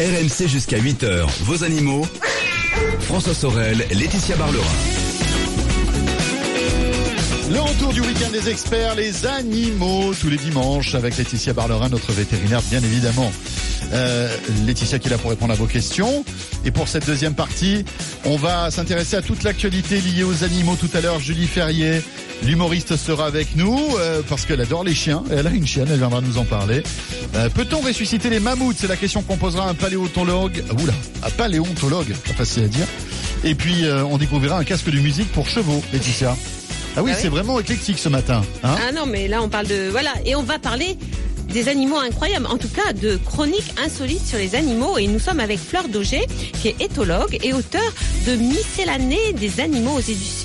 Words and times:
RMC 0.00 0.48
jusqu'à 0.48 0.78
8h, 0.78 1.24
vos 1.42 1.62
animaux. 1.62 2.04
François 3.00 3.34
Sorel, 3.34 3.86
Laetitia 3.92 4.34
Barlerin. 4.34 4.93
Le 7.50 7.60
retour 7.60 7.92
du 7.92 8.00
week-end 8.00 8.30
des 8.32 8.48
experts, 8.48 8.94
les 8.94 9.26
animaux, 9.26 10.14
tous 10.18 10.30
les 10.30 10.38
dimanches, 10.38 10.94
avec 10.94 11.16
Laetitia 11.18 11.52
Barlerin, 11.52 11.90
notre 11.90 12.10
vétérinaire, 12.12 12.62
bien 12.70 12.82
évidemment. 12.82 13.30
Euh, 13.92 14.34
Laetitia 14.66 14.98
qui 14.98 15.08
est 15.08 15.10
là 15.10 15.18
pour 15.18 15.30
répondre 15.30 15.52
à 15.52 15.56
vos 15.56 15.66
questions. 15.66 16.24
Et 16.64 16.70
pour 16.70 16.88
cette 16.88 17.06
deuxième 17.06 17.34
partie, 17.34 17.84
on 18.24 18.36
va 18.36 18.70
s'intéresser 18.70 19.16
à 19.16 19.22
toute 19.22 19.42
l'actualité 19.42 20.00
liée 20.00 20.24
aux 20.24 20.42
animaux. 20.42 20.76
Tout 20.80 20.88
à 20.94 21.02
l'heure, 21.02 21.20
Julie 21.20 21.46
Ferrier, 21.46 22.02
l'humoriste, 22.42 22.96
sera 22.96 23.26
avec 23.26 23.56
nous 23.56 23.78
euh, 23.98 24.22
parce 24.26 24.46
qu'elle 24.46 24.62
adore 24.62 24.82
les 24.82 24.94
chiens. 24.94 25.22
Elle 25.30 25.46
a 25.46 25.50
une 25.50 25.66
chienne, 25.66 25.88
elle 25.90 25.98
viendra 25.98 26.22
nous 26.22 26.38
en 26.38 26.44
parler. 26.44 26.82
Euh, 27.34 27.50
Peut-on 27.50 27.80
ressusciter 27.80 28.30
les 28.30 28.40
mammouths? 28.40 28.76
C'est 28.78 28.88
la 28.88 28.96
question 28.96 29.20
qu'on 29.20 29.36
posera 29.36 29.66
à 29.66 29.70
un 29.70 29.74
paléontologue. 29.74 30.64
Oula, 30.82 30.94
un 31.22 31.30
paléontologue, 31.30 32.14
pas 32.26 32.32
facile 32.32 32.64
à 32.64 32.68
dire. 32.68 32.86
Et 33.44 33.54
puis, 33.54 33.84
euh, 33.84 34.02
on 34.04 34.16
découvrira 34.16 34.56
un 34.58 34.64
casque 34.64 34.88
de 34.88 34.98
musique 34.98 35.30
pour 35.32 35.46
chevaux, 35.46 35.82
Laetitia. 35.92 36.34
Ah 36.96 37.02
oui, 37.02 37.10
Ah 37.10 37.14
oui 37.14 37.20
c'est 37.20 37.28
vraiment 37.28 37.58
éclectique 37.60 37.98
ce 37.98 38.08
matin. 38.08 38.42
Hein 38.62 38.76
Ah 38.88 38.92
non, 38.92 39.06
mais 39.06 39.28
là 39.28 39.42
on 39.42 39.48
parle 39.48 39.66
de 39.66 39.88
voilà 39.90 40.12
et 40.24 40.34
on 40.36 40.42
va 40.42 40.58
parler 40.58 40.96
des 41.48 41.68
animaux 41.68 41.98
incroyables, 41.98 42.46
en 42.46 42.56
tout 42.58 42.68
cas 42.68 42.92
de 42.92 43.16
chroniques 43.16 43.74
insolites 43.84 44.26
sur 44.26 44.38
les 44.38 44.54
animaux. 44.54 44.98
Et 44.98 45.06
nous 45.06 45.18
sommes 45.18 45.40
avec 45.40 45.58
Fleur 45.58 45.88
Dauger, 45.88 46.26
qui 46.60 46.68
est 46.68 46.80
éthologue 46.80 47.38
et 47.42 47.52
auteur 47.52 47.92
de 48.26 48.34
Miscellanée 48.36 49.32
des 49.34 49.60
animaux 49.60 49.98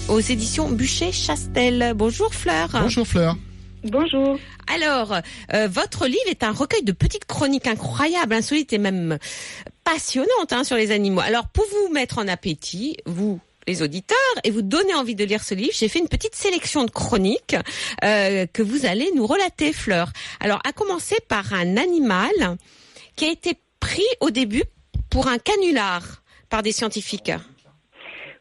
aux 0.07 0.19
éditions 0.19 0.69
Bûcher-Chastel. 0.69 1.93
Bonjour 1.95 2.33
Fleur. 2.33 2.69
Bonjour 2.73 3.07
Fleur. 3.07 3.37
Bonjour. 3.83 4.37
Alors, 4.75 5.15
euh, 5.53 5.67
votre 5.71 6.05
livre 6.05 6.27
est 6.29 6.43
un 6.43 6.51
recueil 6.51 6.83
de 6.83 6.91
petites 6.91 7.25
chroniques 7.25 7.65
incroyables, 7.67 8.33
insolites 8.33 8.73
et 8.73 8.77
même 8.77 9.17
passionnantes 9.83 10.51
hein, 10.51 10.63
sur 10.63 10.75
les 10.75 10.91
animaux. 10.91 11.21
Alors, 11.21 11.47
pour 11.47 11.63
vous 11.65 11.93
mettre 11.93 12.17
en 12.17 12.27
appétit, 12.27 12.97
vous 13.05 13.39
les 13.69 13.83
auditeurs 13.83 14.17
et 14.43 14.49
vous 14.49 14.63
donner 14.63 14.95
envie 14.95 15.15
de 15.15 15.23
lire 15.23 15.43
ce 15.43 15.53
livre, 15.53 15.73
j'ai 15.73 15.87
fait 15.87 15.99
une 15.99 16.07
petite 16.07 16.35
sélection 16.35 16.85
de 16.85 16.91
chroniques 16.91 17.55
euh, 18.03 18.45
que 18.51 18.63
vous 18.63 18.85
allez 18.85 19.09
nous 19.15 19.27
relater, 19.27 19.73
Fleur. 19.73 20.09
Alors, 20.39 20.59
à 20.67 20.73
commencer 20.73 21.17
par 21.27 21.53
un 21.53 21.77
animal 21.77 22.57
qui 23.15 23.25
a 23.25 23.31
été 23.31 23.53
pris 23.79 24.09
au 24.21 24.31
début 24.31 24.63
pour 25.11 25.27
un 25.27 25.37
canular 25.37 26.01
par 26.49 26.63
des 26.63 26.71
scientifiques. 26.71 27.31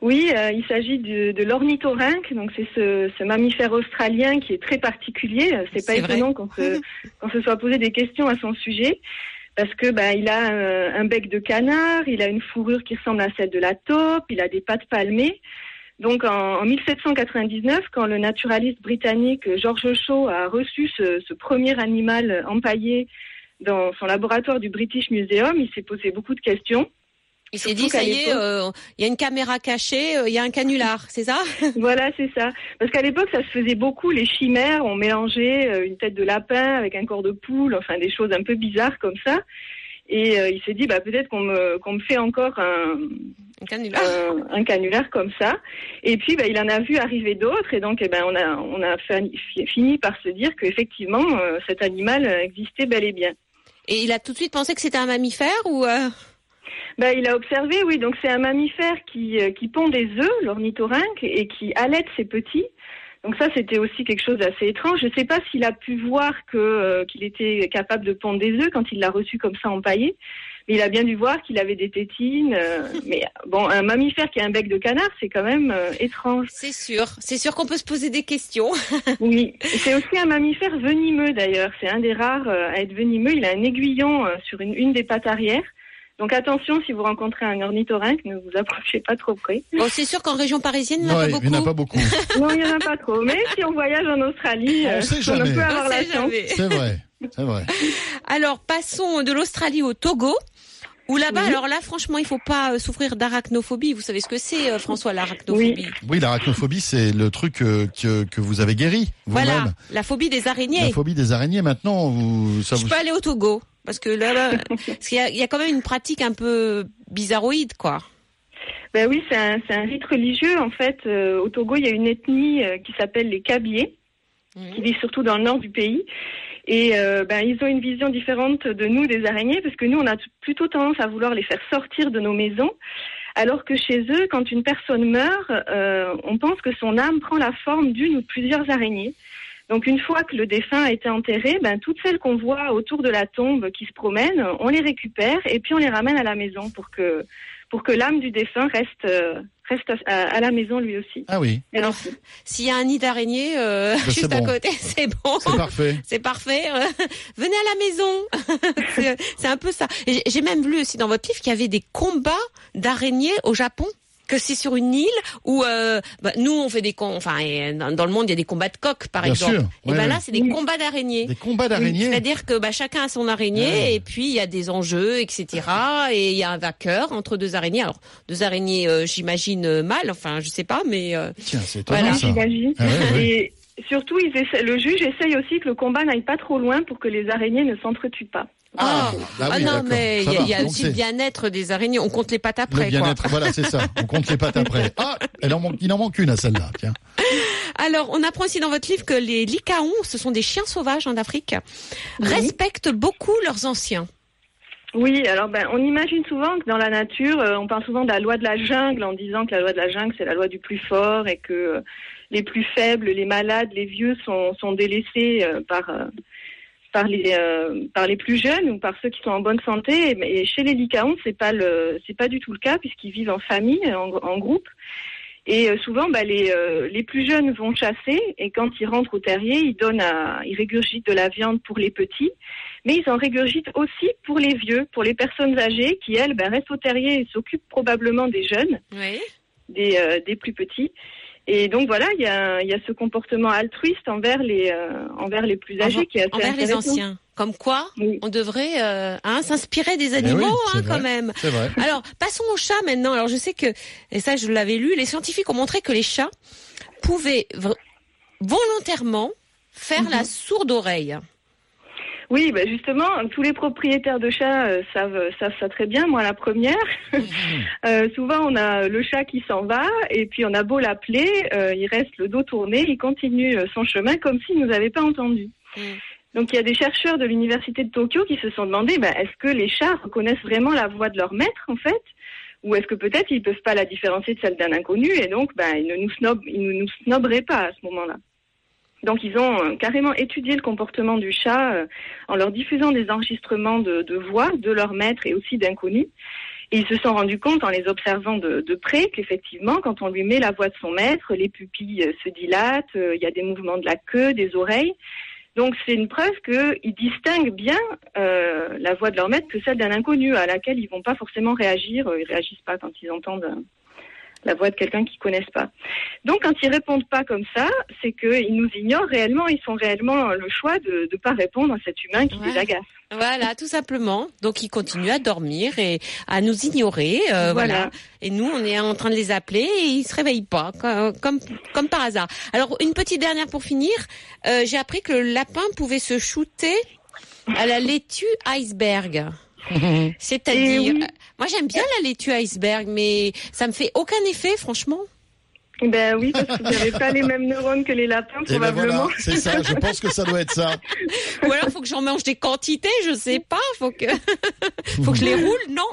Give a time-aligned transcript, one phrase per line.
[0.01, 4.62] Oui, euh, il s'agit de, de l'ornithorynque, donc c'est ce, ce mammifère australien qui est
[4.62, 5.53] très particulier.
[5.53, 6.81] Euh, C'est pas étonnant qu'on se,
[7.21, 9.01] qu'on se soit posé des questions à son sujet,
[9.59, 13.23] parce que bah, il a un bec de canard, il a une fourrure qui ressemble
[13.23, 15.41] à celle de la taupe, il a des pattes palmées.
[15.98, 22.45] Donc en, en 1799, quand le naturaliste britannique George Shaw a reçu ce premier animal
[22.47, 23.09] empaillé
[23.59, 26.89] dans son laboratoire du British Museum, il s'est posé beaucoup de questions.
[27.53, 30.35] Il s'est dit, ça y est, euh, il y a une caméra cachée, euh, il
[30.35, 31.39] y a un canular, c'est ça
[31.77, 32.51] Voilà, c'est ça.
[32.79, 36.25] Parce qu'à l'époque, ça se faisait beaucoup, les chimères, on mélangeait euh, une tête de
[36.25, 39.39] lapin avec un corps de poule, enfin des choses un peu bizarres comme ça.
[40.11, 42.99] Et euh, il s'est dit, bah, peut-être qu'on me, qu'on me fait encore un,
[43.61, 44.03] Un canular.
[44.03, 45.59] un, un canular comme ça.
[46.03, 48.56] Et puis, bah, il en a vu arriver d'autres, et donc, eh ben, on a,
[48.56, 51.27] on a fini, fini par se dire qu'effectivement,
[51.67, 53.33] cet animal existait bel et bien.
[53.89, 56.09] Et il a tout de suite pensé que c'était un mammifère ou euh,
[56.98, 57.98] Bah, il a observé, oui.
[57.98, 62.25] Donc c'est un mammifère qui, euh, qui pond des œufs, l'ornithorynque, et qui allaite ses
[62.25, 62.66] petits.
[63.25, 65.00] Donc ça, c'était aussi quelque chose d'assez étrange.
[65.00, 68.38] Je ne sais pas s'il a pu voir que euh, qu'il était capable de pondre
[68.38, 70.16] des œufs quand il l'a reçu comme ça empaillé.
[70.69, 72.54] Mais il a bien dû voir qu'il avait des tétines.
[72.54, 75.92] euh, mais bon, un mammifère qui a un bec de canard, c'est quand même euh,
[75.98, 76.48] étrange.
[76.50, 78.70] C'est sûr, c'est sûr qu'on peut se poser des questions.
[79.20, 81.70] Oui, c'est aussi un mammifère venimeux d'ailleurs.
[81.80, 83.32] C'est un des rares euh, à être venimeux.
[83.34, 85.62] Il a un aiguillon euh, sur une, une des pattes arrière.
[86.19, 89.62] Donc attention, si vous rencontrez un ornithorynque, ne vous approchez pas trop près.
[89.77, 91.61] Bon, c'est sûr qu'en région parisienne, il n'y en a Ouais, pas il n'y en
[91.61, 91.97] a beaucoup.
[91.97, 92.39] pas beaucoup.
[92.41, 93.23] Non, il n'y en a pas trop.
[93.23, 95.53] Mais si on voyage en Australie, On euh, sait on jamais.
[95.55, 96.31] peut On avoir la sait chance.
[96.57, 96.99] C'est vrai.
[97.34, 97.67] C'est vrai.
[98.27, 100.34] Alors, passons de l'Australie au Togo.
[101.11, 101.49] Où là-bas, Oui.
[101.49, 103.95] alors là, franchement, il faut pas euh, souffrir d'arachnophobie.
[103.95, 108.25] Vous savez ce que c'est, euh, François, l'arachnophobie Oui, l'arachnophobie, c'est le truc euh, que,
[108.25, 110.83] que vous avez guéri Voilà, la phobie des araignées.
[110.83, 112.89] La phobie des araignées, maintenant, vous, ça Je vous...
[112.89, 115.49] peux aller au Togo parce que là, là parce qu'il y a, il y a
[115.49, 117.99] quand même une pratique un peu bizarroïde, quoi.
[118.93, 120.59] Ben oui, c'est un, c'est un rite religieux.
[120.59, 123.93] En fait, euh, au Togo, il y a une ethnie euh, qui s'appelle les Kabyles,
[124.75, 126.04] qui vivent surtout dans le nord du pays.
[126.66, 129.98] Et euh, ben, ils ont une vision différente de nous, des araignées, parce que nous,
[129.98, 132.72] on a t- plutôt tendance à vouloir les faire sortir de nos maisons.
[133.37, 135.50] Alors que chez eux, quand une personne meurt,
[136.25, 139.15] on pense que son âme prend la forme d'une ou de plusieurs araignées.
[139.69, 143.03] Donc une fois que le défunt a été enterré, ben, toutes celles qu'on voit autour
[143.03, 146.23] de la tombe qui se promènent, on les récupère et puis on les ramène à
[146.23, 147.27] la maison pour que,
[147.71, 151.27] pour que l'âme du défunt reste, euh, reste à, à la maison lui aussi.
[151.28, 152.17] Ah oui, Alors, aussi.
[152.47, 155.39] S'il y a un nid d'araignée euh, Ben, juste à côté, c'est bon.
[155.39, 155.97] c'est parfait.
[156.05, 156.62] C'est parfait.
[156.75, 157.05] euh,
[157.37, 159.17] Venez à la maison.
[159.37, 159.87] c'est un peu ça.
[160.27, 162.33] J'ai même lu aussi dans votre livre qu'il y avait des combats
[162.75, 163.84] d'araignées au Japon.
[164.28, 165.09] Que c'est sur une île
[165.44, 168.37] où euh, bah, nous on fait des enfin et dans le monde il y a
[168.37, 169.53] des combats de coqs par Bien exemple.
[169.55, 170.06] sûr, Et ouais, ben ouais.
[170.09, 171.25] là c'est des combats d'araignées.
[171.27, 172.05] Des combats d'araignées.
[172.11, 173.94] C'est-à-dire que bah, chacun a son araignée Ouais.
[173.94, 175.47] et puis il y a des enjeux, etc.
[176.12, 177.83] Et il y a un vainqueur entre deux araignées.
[177.83, 181.80] Alors deux araignées, euh, j'imagine euh, mâles, enfin je sais pas, mais euh, Tiens, c'est
[181.80, 182.15] étonnant Voilà.
[182.15, 182.27] ça.
[182.27, 182.75] J'imagine.
[182.78, 183.27] Ah ouais, ouais.
[183.27, 183.53] Et
[183.89, 186.98] surtout, ils essaient- le juge essaye aussi que le combat n'aille pas trop loin pour
[186.98, 188.47] que les araignées ne s'entretuent pas.
[188.76, 191.98] Ah, bah ah non mais il y a, y aussi le bien-être des araignées.
[191.98, 193.00] On compte les pattes le après quoi.
[193.00, 193.28] bien-être.
[193.28, 193.80] Voilà, c'est ça.
[194.00, 194.92] On compte les pattes après.
[194.98, 196.70] Ah, elle en manque, il en manque une à celle-là.
[196.78, 196.92] Tiens.
[197.76, 201.06] Alors, on apprend aussi dans votre livre que les licaons, ce sont des chiens sauvages
[201.06, 201.54] en Afrique,
[202.20, 204.06] respectent beaucoup leurs anciens.
[204.94, 208.09] Oui, alors ben, on imagine souvent que dans la nature, euh, on parle souvent de
[208.09, 210.32] la loi de la jungle en disant que la loi de la jungle, c'est la
[210.32, 211.80] loi du plus fort et que euh,
[212.30, 216.06] les plus faibles, les malades, les vieux sont, sont délaissés euh, par, euh,
[216.93, 217.37] par les
[217.95, 220.17] par les plus jeunes ou par ceux qui sont en bonne santé.
[220.23, 223.31] Et chez les licaons, c'est pas le c'est pas du tout le cas puisqu'ils vivent
[223.31, 224.69] en famille, en, en groupe.
[225.51, 226.53] Et souvent, bah, les,
[226.93, 230.55] les plus jeunes vont chasser et quand ils rentrent au terrier, ils donnent, à, ils
[230.55, 232.31] régurgitent de la viande pour les petits,
[232.85, 236.49] mais ils en régurgitent aussi pour les vieux, pour les personnes âgées qui elles bah,
[236.51, 239.19] restent au terrier et s'occupent probablement des jeunes, Oui.
[239.71, 240.93] des, des plus petits.
[241.50, 245.09] Et donc voilà, il y a, il y a ce comportement altruiste envers les euh,
[245.18, 247.18] envers les plus âgés qui est assez Envers les anciens.
[247.34, 248.18] Comme quoi, Oui.
[248.21, 251.33] on devrait euh, hein, s'inspirer des Eh animaux oui, hein, quand même.
[251.36, 251.71] C'est vrai.
[251.83, 253.12] Alors, passons aux chats maintenant.
[253.15, 253.66] Alors, je sais que,
[254.10, 256.30] et ça, je l'avais lu, les scientifiques ont montré que les chats
[257.00, 257.47] pouvaient
[258.40, 259.30] volontairement
[259.71, 260.11] faire Mhm.
[260.11, 261.16] la sourde oreille.
[262.30, 266.07] Oui, bah justement, tous les propriétaires de chats euh, savent, savent ça très bien.
[266.07, 266.76] Moi, la première.
[267.87, 271.28] Euh, souvent, on a le chat qui s'en va et puis on a beau l'appeler,
[271.54, 274.90] euh, il reste le dos tourné, il continue euh, son chemin comme s'il nous avait
[274.90, 275.50] pas entendu.
[275.76, 275.80] Mm.
[276.35, 279.12] Donc, il y a des chercheurs de l'université de Tokyo qui se sont demandé, bah,
[279.12, 282.02] est-ce que les chats reconnaissent vraiment la voix de leur maître, en fait,
[282.62, 285.54] ou est-ce que peut-être ils peuvent pas la différencier de celle d'un inconnu et donc,
[285.54, 288.16] bah, ils ne nous snob, ils ne nous snoberaient pas à ce moment-là?
[289.02, 291.87] Donc ils ont euh, carrément étudié le comportement du chat euh,
[292.26, 296.06] en leur diffusant des enregistrements de, voix de leur maître et aussi d'inconnus.
[296.71, 300.23] Et ils se sont rendus compte en les observant de, près qu'effectivement, quand on lui
[300.23, 303.42] met la voix de son maître, les pupilles euh, se dilatent, il y a des
[303.42, 304.95] mouvements de la queue, des oreilles.
[305.56, 307.78] Donc c'est une preuve qu'ils distinguent bien
[308.14, 311.54] la voix de leur maître que celle d'un inconnu à laquelle ils vont pas forcément
[311.54, 312.09] réagir.
[312.16, 313.64] Ils réagissent pas quand ils entendent
[314.45, 315.71] la voix de quelqu'un qu'ils connaissent pas.
[316.25, 317.67] Donc quand ils répondent pas comme ça,
[318.02, 321.79] c'est qu'ils nous ignorent réellement, ils font réellement le choix de ne pas répondre à
[321.85, 322.52] cet humain qui Ouais.
[322.52, 322.85] les agace.
[323.11, 324.26] Voilà, tout simplement.
[324.43, 327.21] Donc, ils continuent à dormir et à nous ignorer.
[327.33, 327.75] euh, voilà.
[327.75, 327.90] Voilà.
[328.21, 331.19] Et nous, on est en train de les appeler et ils se réveillent pas, co-
[331.23, 331.40] comme,
[331.73, 332.29] comme par hasard.
[332.52, 333.93] Alors, une petite dernière pour finir.
[334.47, 336.75] Euh, J'ai appris que le lapin pouvait se shooter
[337.57, 339.25] à la laitue iceberg.
[340.18, 341.02] C'est-à-dire, Eh oui.
[341.02, 341.06] euh,
[341.38, 345.00] moi j'aime bien la laitue iceberg, mais ça me fait aucun effet, franchement.
[345.80, 348.73] Ben oui, parce que vous n'avez pas les mêmes neurones que les lapins, Et ben
[348.73, 349.02] probablement.
[349.04, 349.62] voilà, c'est ça.
[349.62, 350.73] Je pense que ça doit être ça.
[351.47, 353.61] Ou alors faut que j'en mange des quantités, je sais pas.
[353.78, 354.06] Faut que,
[355.04, 355.87] faut que je les roule, non?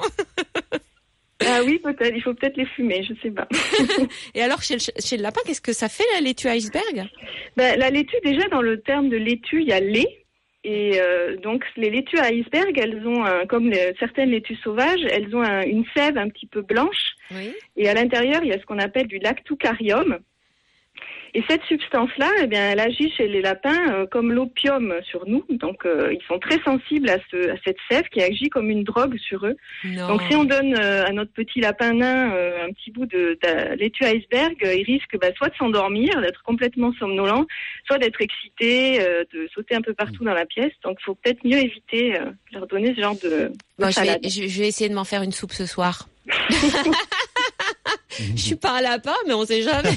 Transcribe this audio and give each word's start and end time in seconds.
Ah 1.44 1.60
oui, 1.64 1.78
peut-être. 1.78 2.16
Il 2.16 2.22
faut 2.22 2.34
peut-être 2.34 2.56
les 2.56 2.66
fumer, 2.66 3.04
je 3.04 3.12
sais 3.22 3.30
pas. 3.30 3.46
Et 4.34 4.42
alors 4.42 4.60
chez 4.62 4.74
le, 4.74 4.80
chez 4.80 5.16
le 5.18 5.22
lapin, 5.22 5.40
qu'est-ce 5.46 5.60
que 5.60 5.72
ça 5.74 5.88
fait 5.88 6.02
la 6.14 6.20
laitue 6.20 6.48
iceberg? 6.48 7.04
Ben, 7.56 7.78
la 7.78 7.90
laitue, 7.90 8.16
déjà, 8.24 8.48
dans 8.48 8.62
le 8.62 8.80
terme 8.80 9.08
de 9.08 9.16
laitue, 9.16 9.60
il 9.62 9.68
y 9.68 9.72
a 9.72 9.78
lait. 9.78 10.25
Et 10.68 11.00
euh, 11.00 11.36
donc, 11.36 11.64
les 11.76 11.90
laitues 11.90 12.18
à 12.18 12.32
iceberg, 12.32 12.76
elles 12.76 13.06
ont, 13.06 13.24
un- 13.24 13.46
comme 13.46 13.70
les- 13.70 13.94
certaines 14.00 14.30
laitues 14.30 14.58
sauvages, 14.64 15.04
elles 15.12 15.30
ont 15.36 15.42
un- 15.42 15.62
une 15.62 15.84
sève 15.96 16.18
un 16.18 16.28
petit 16.28 16.46
peu 16.46 16.62
blanche. 16.62 17.04
Oui. 17.30 17.54
Et 17.76 17.88
à 17.88 17.94
l'intérieur, 17.94 18.40
il 18.42 18.48
y 18.48 18.52
a 18.52 18.58
ce 18.60 18.66
qu'on 18.66 18.80
appelle 18.80 19.06
du 19.06 19.18
lactucarium. 19.18 20.18
Et 21.36 21.44
cette 21.50 21.62
substance-là, 21.64 22.30
eh 22.40 22.46
bien, 22.46 22.70
elle 22.70 22.80
agit 22.80 23.10
chez 23.10 23.28
les 23.28 23.42
lapins 23.42 23.92
euh, 23.92 24.06
comme 24.06 24.32
l'opium 24.32 24.94
sur 25.02 25.28
nous. 25.28 25.44
Donc, 25.50 25.84
euh, 25.84 26.10
ils 26.10 26.26
sont 26.26 26.38
très 26.38 26.58
sensibles 26.62 27.10
à, 27.10 27.18
ce, 27.30 27.50
à 27.50 27.56
cette 27.62 27.76
sève 27.90 28.04
qui 28.04 28.22
agit 28.22 28.48
comme 28.48 28.70
une 28.70 28.84
drogue 28.84 29.18
sur 29.18 29.44
eux. 29.44 29.54
Non. 29.84 30.08
Donc, 30.08 30.22
si 30.30 30.34
on 30.34 30.44
donne 30.44 30.74
euh, 30.80 31.04
à 31.04 31.12
notre 31.12 31.32
petit 31.32 31.60
lapin 31.60 31.92
nain 31.92 32.28
un 32.32 32.72
petit 32.72 32.90
bout 32.90 33.04
de, 33.04 33.38
de 33.42 33.74
laitue 33.74 34.04
iceberg, 34.04 34.56
il 34.62 34.84
risque 34.84 35.14
bah, 35.20 35.26
soit 35.36 35.50
de 35.50 35.56
s'endormir, 35.56 36.22
d'être 36.22 36.42
complètement 36.42 36.94
somnolent, 36.98 37.46
soit 37.86 37.98
d'être 37.98 38.22
excité, 38.22 38.98
de 38.98 39.46
sauter 39.52 39.74
un 39.74 39.82
peu 39.82 39.92
partout 39.92 40.24
dans 40.24 40.32
la 40.32 40.46
pièce. 40.46 40.72
Donc, 40.84 40.96
il 41.02 41.04
faut 41.04 41.16
peut-être 41.16 41.44
mieux 41.44 41.58
éviter 41.58 42.12
de 42.14 42.58
leur 42.58 42.66
donner 42.66 42.94
ce 42.94 43.02
genre 43.02 43.16
de, 43.22 43.28
de 43.28 43.52
Bon, 43.78 43.88
je, 43.88 43.92
salade. 43.92 44.22
vais, 44.22 44.30
je, 44.30 44.46
je 44.46 44.58
vais 44.62 44.68
essayer 44.68 44.88
de 44.88 44.94
m'en 44.94 45.04
faire 45.04 45.20
une 45.20 45.32
soupe 45.32 45.52
ce 45.52 45.66
soir. 45.66 46.08
je 48.34 48.40
suis 48.42 48.56
pas 48.56 48.78
un 48.78 48.80
lapin, 48.80 49.14
mais 49.26 49.34
on 49.34 49.44
sait 49.46 49.62
jamais. 49.62 49.96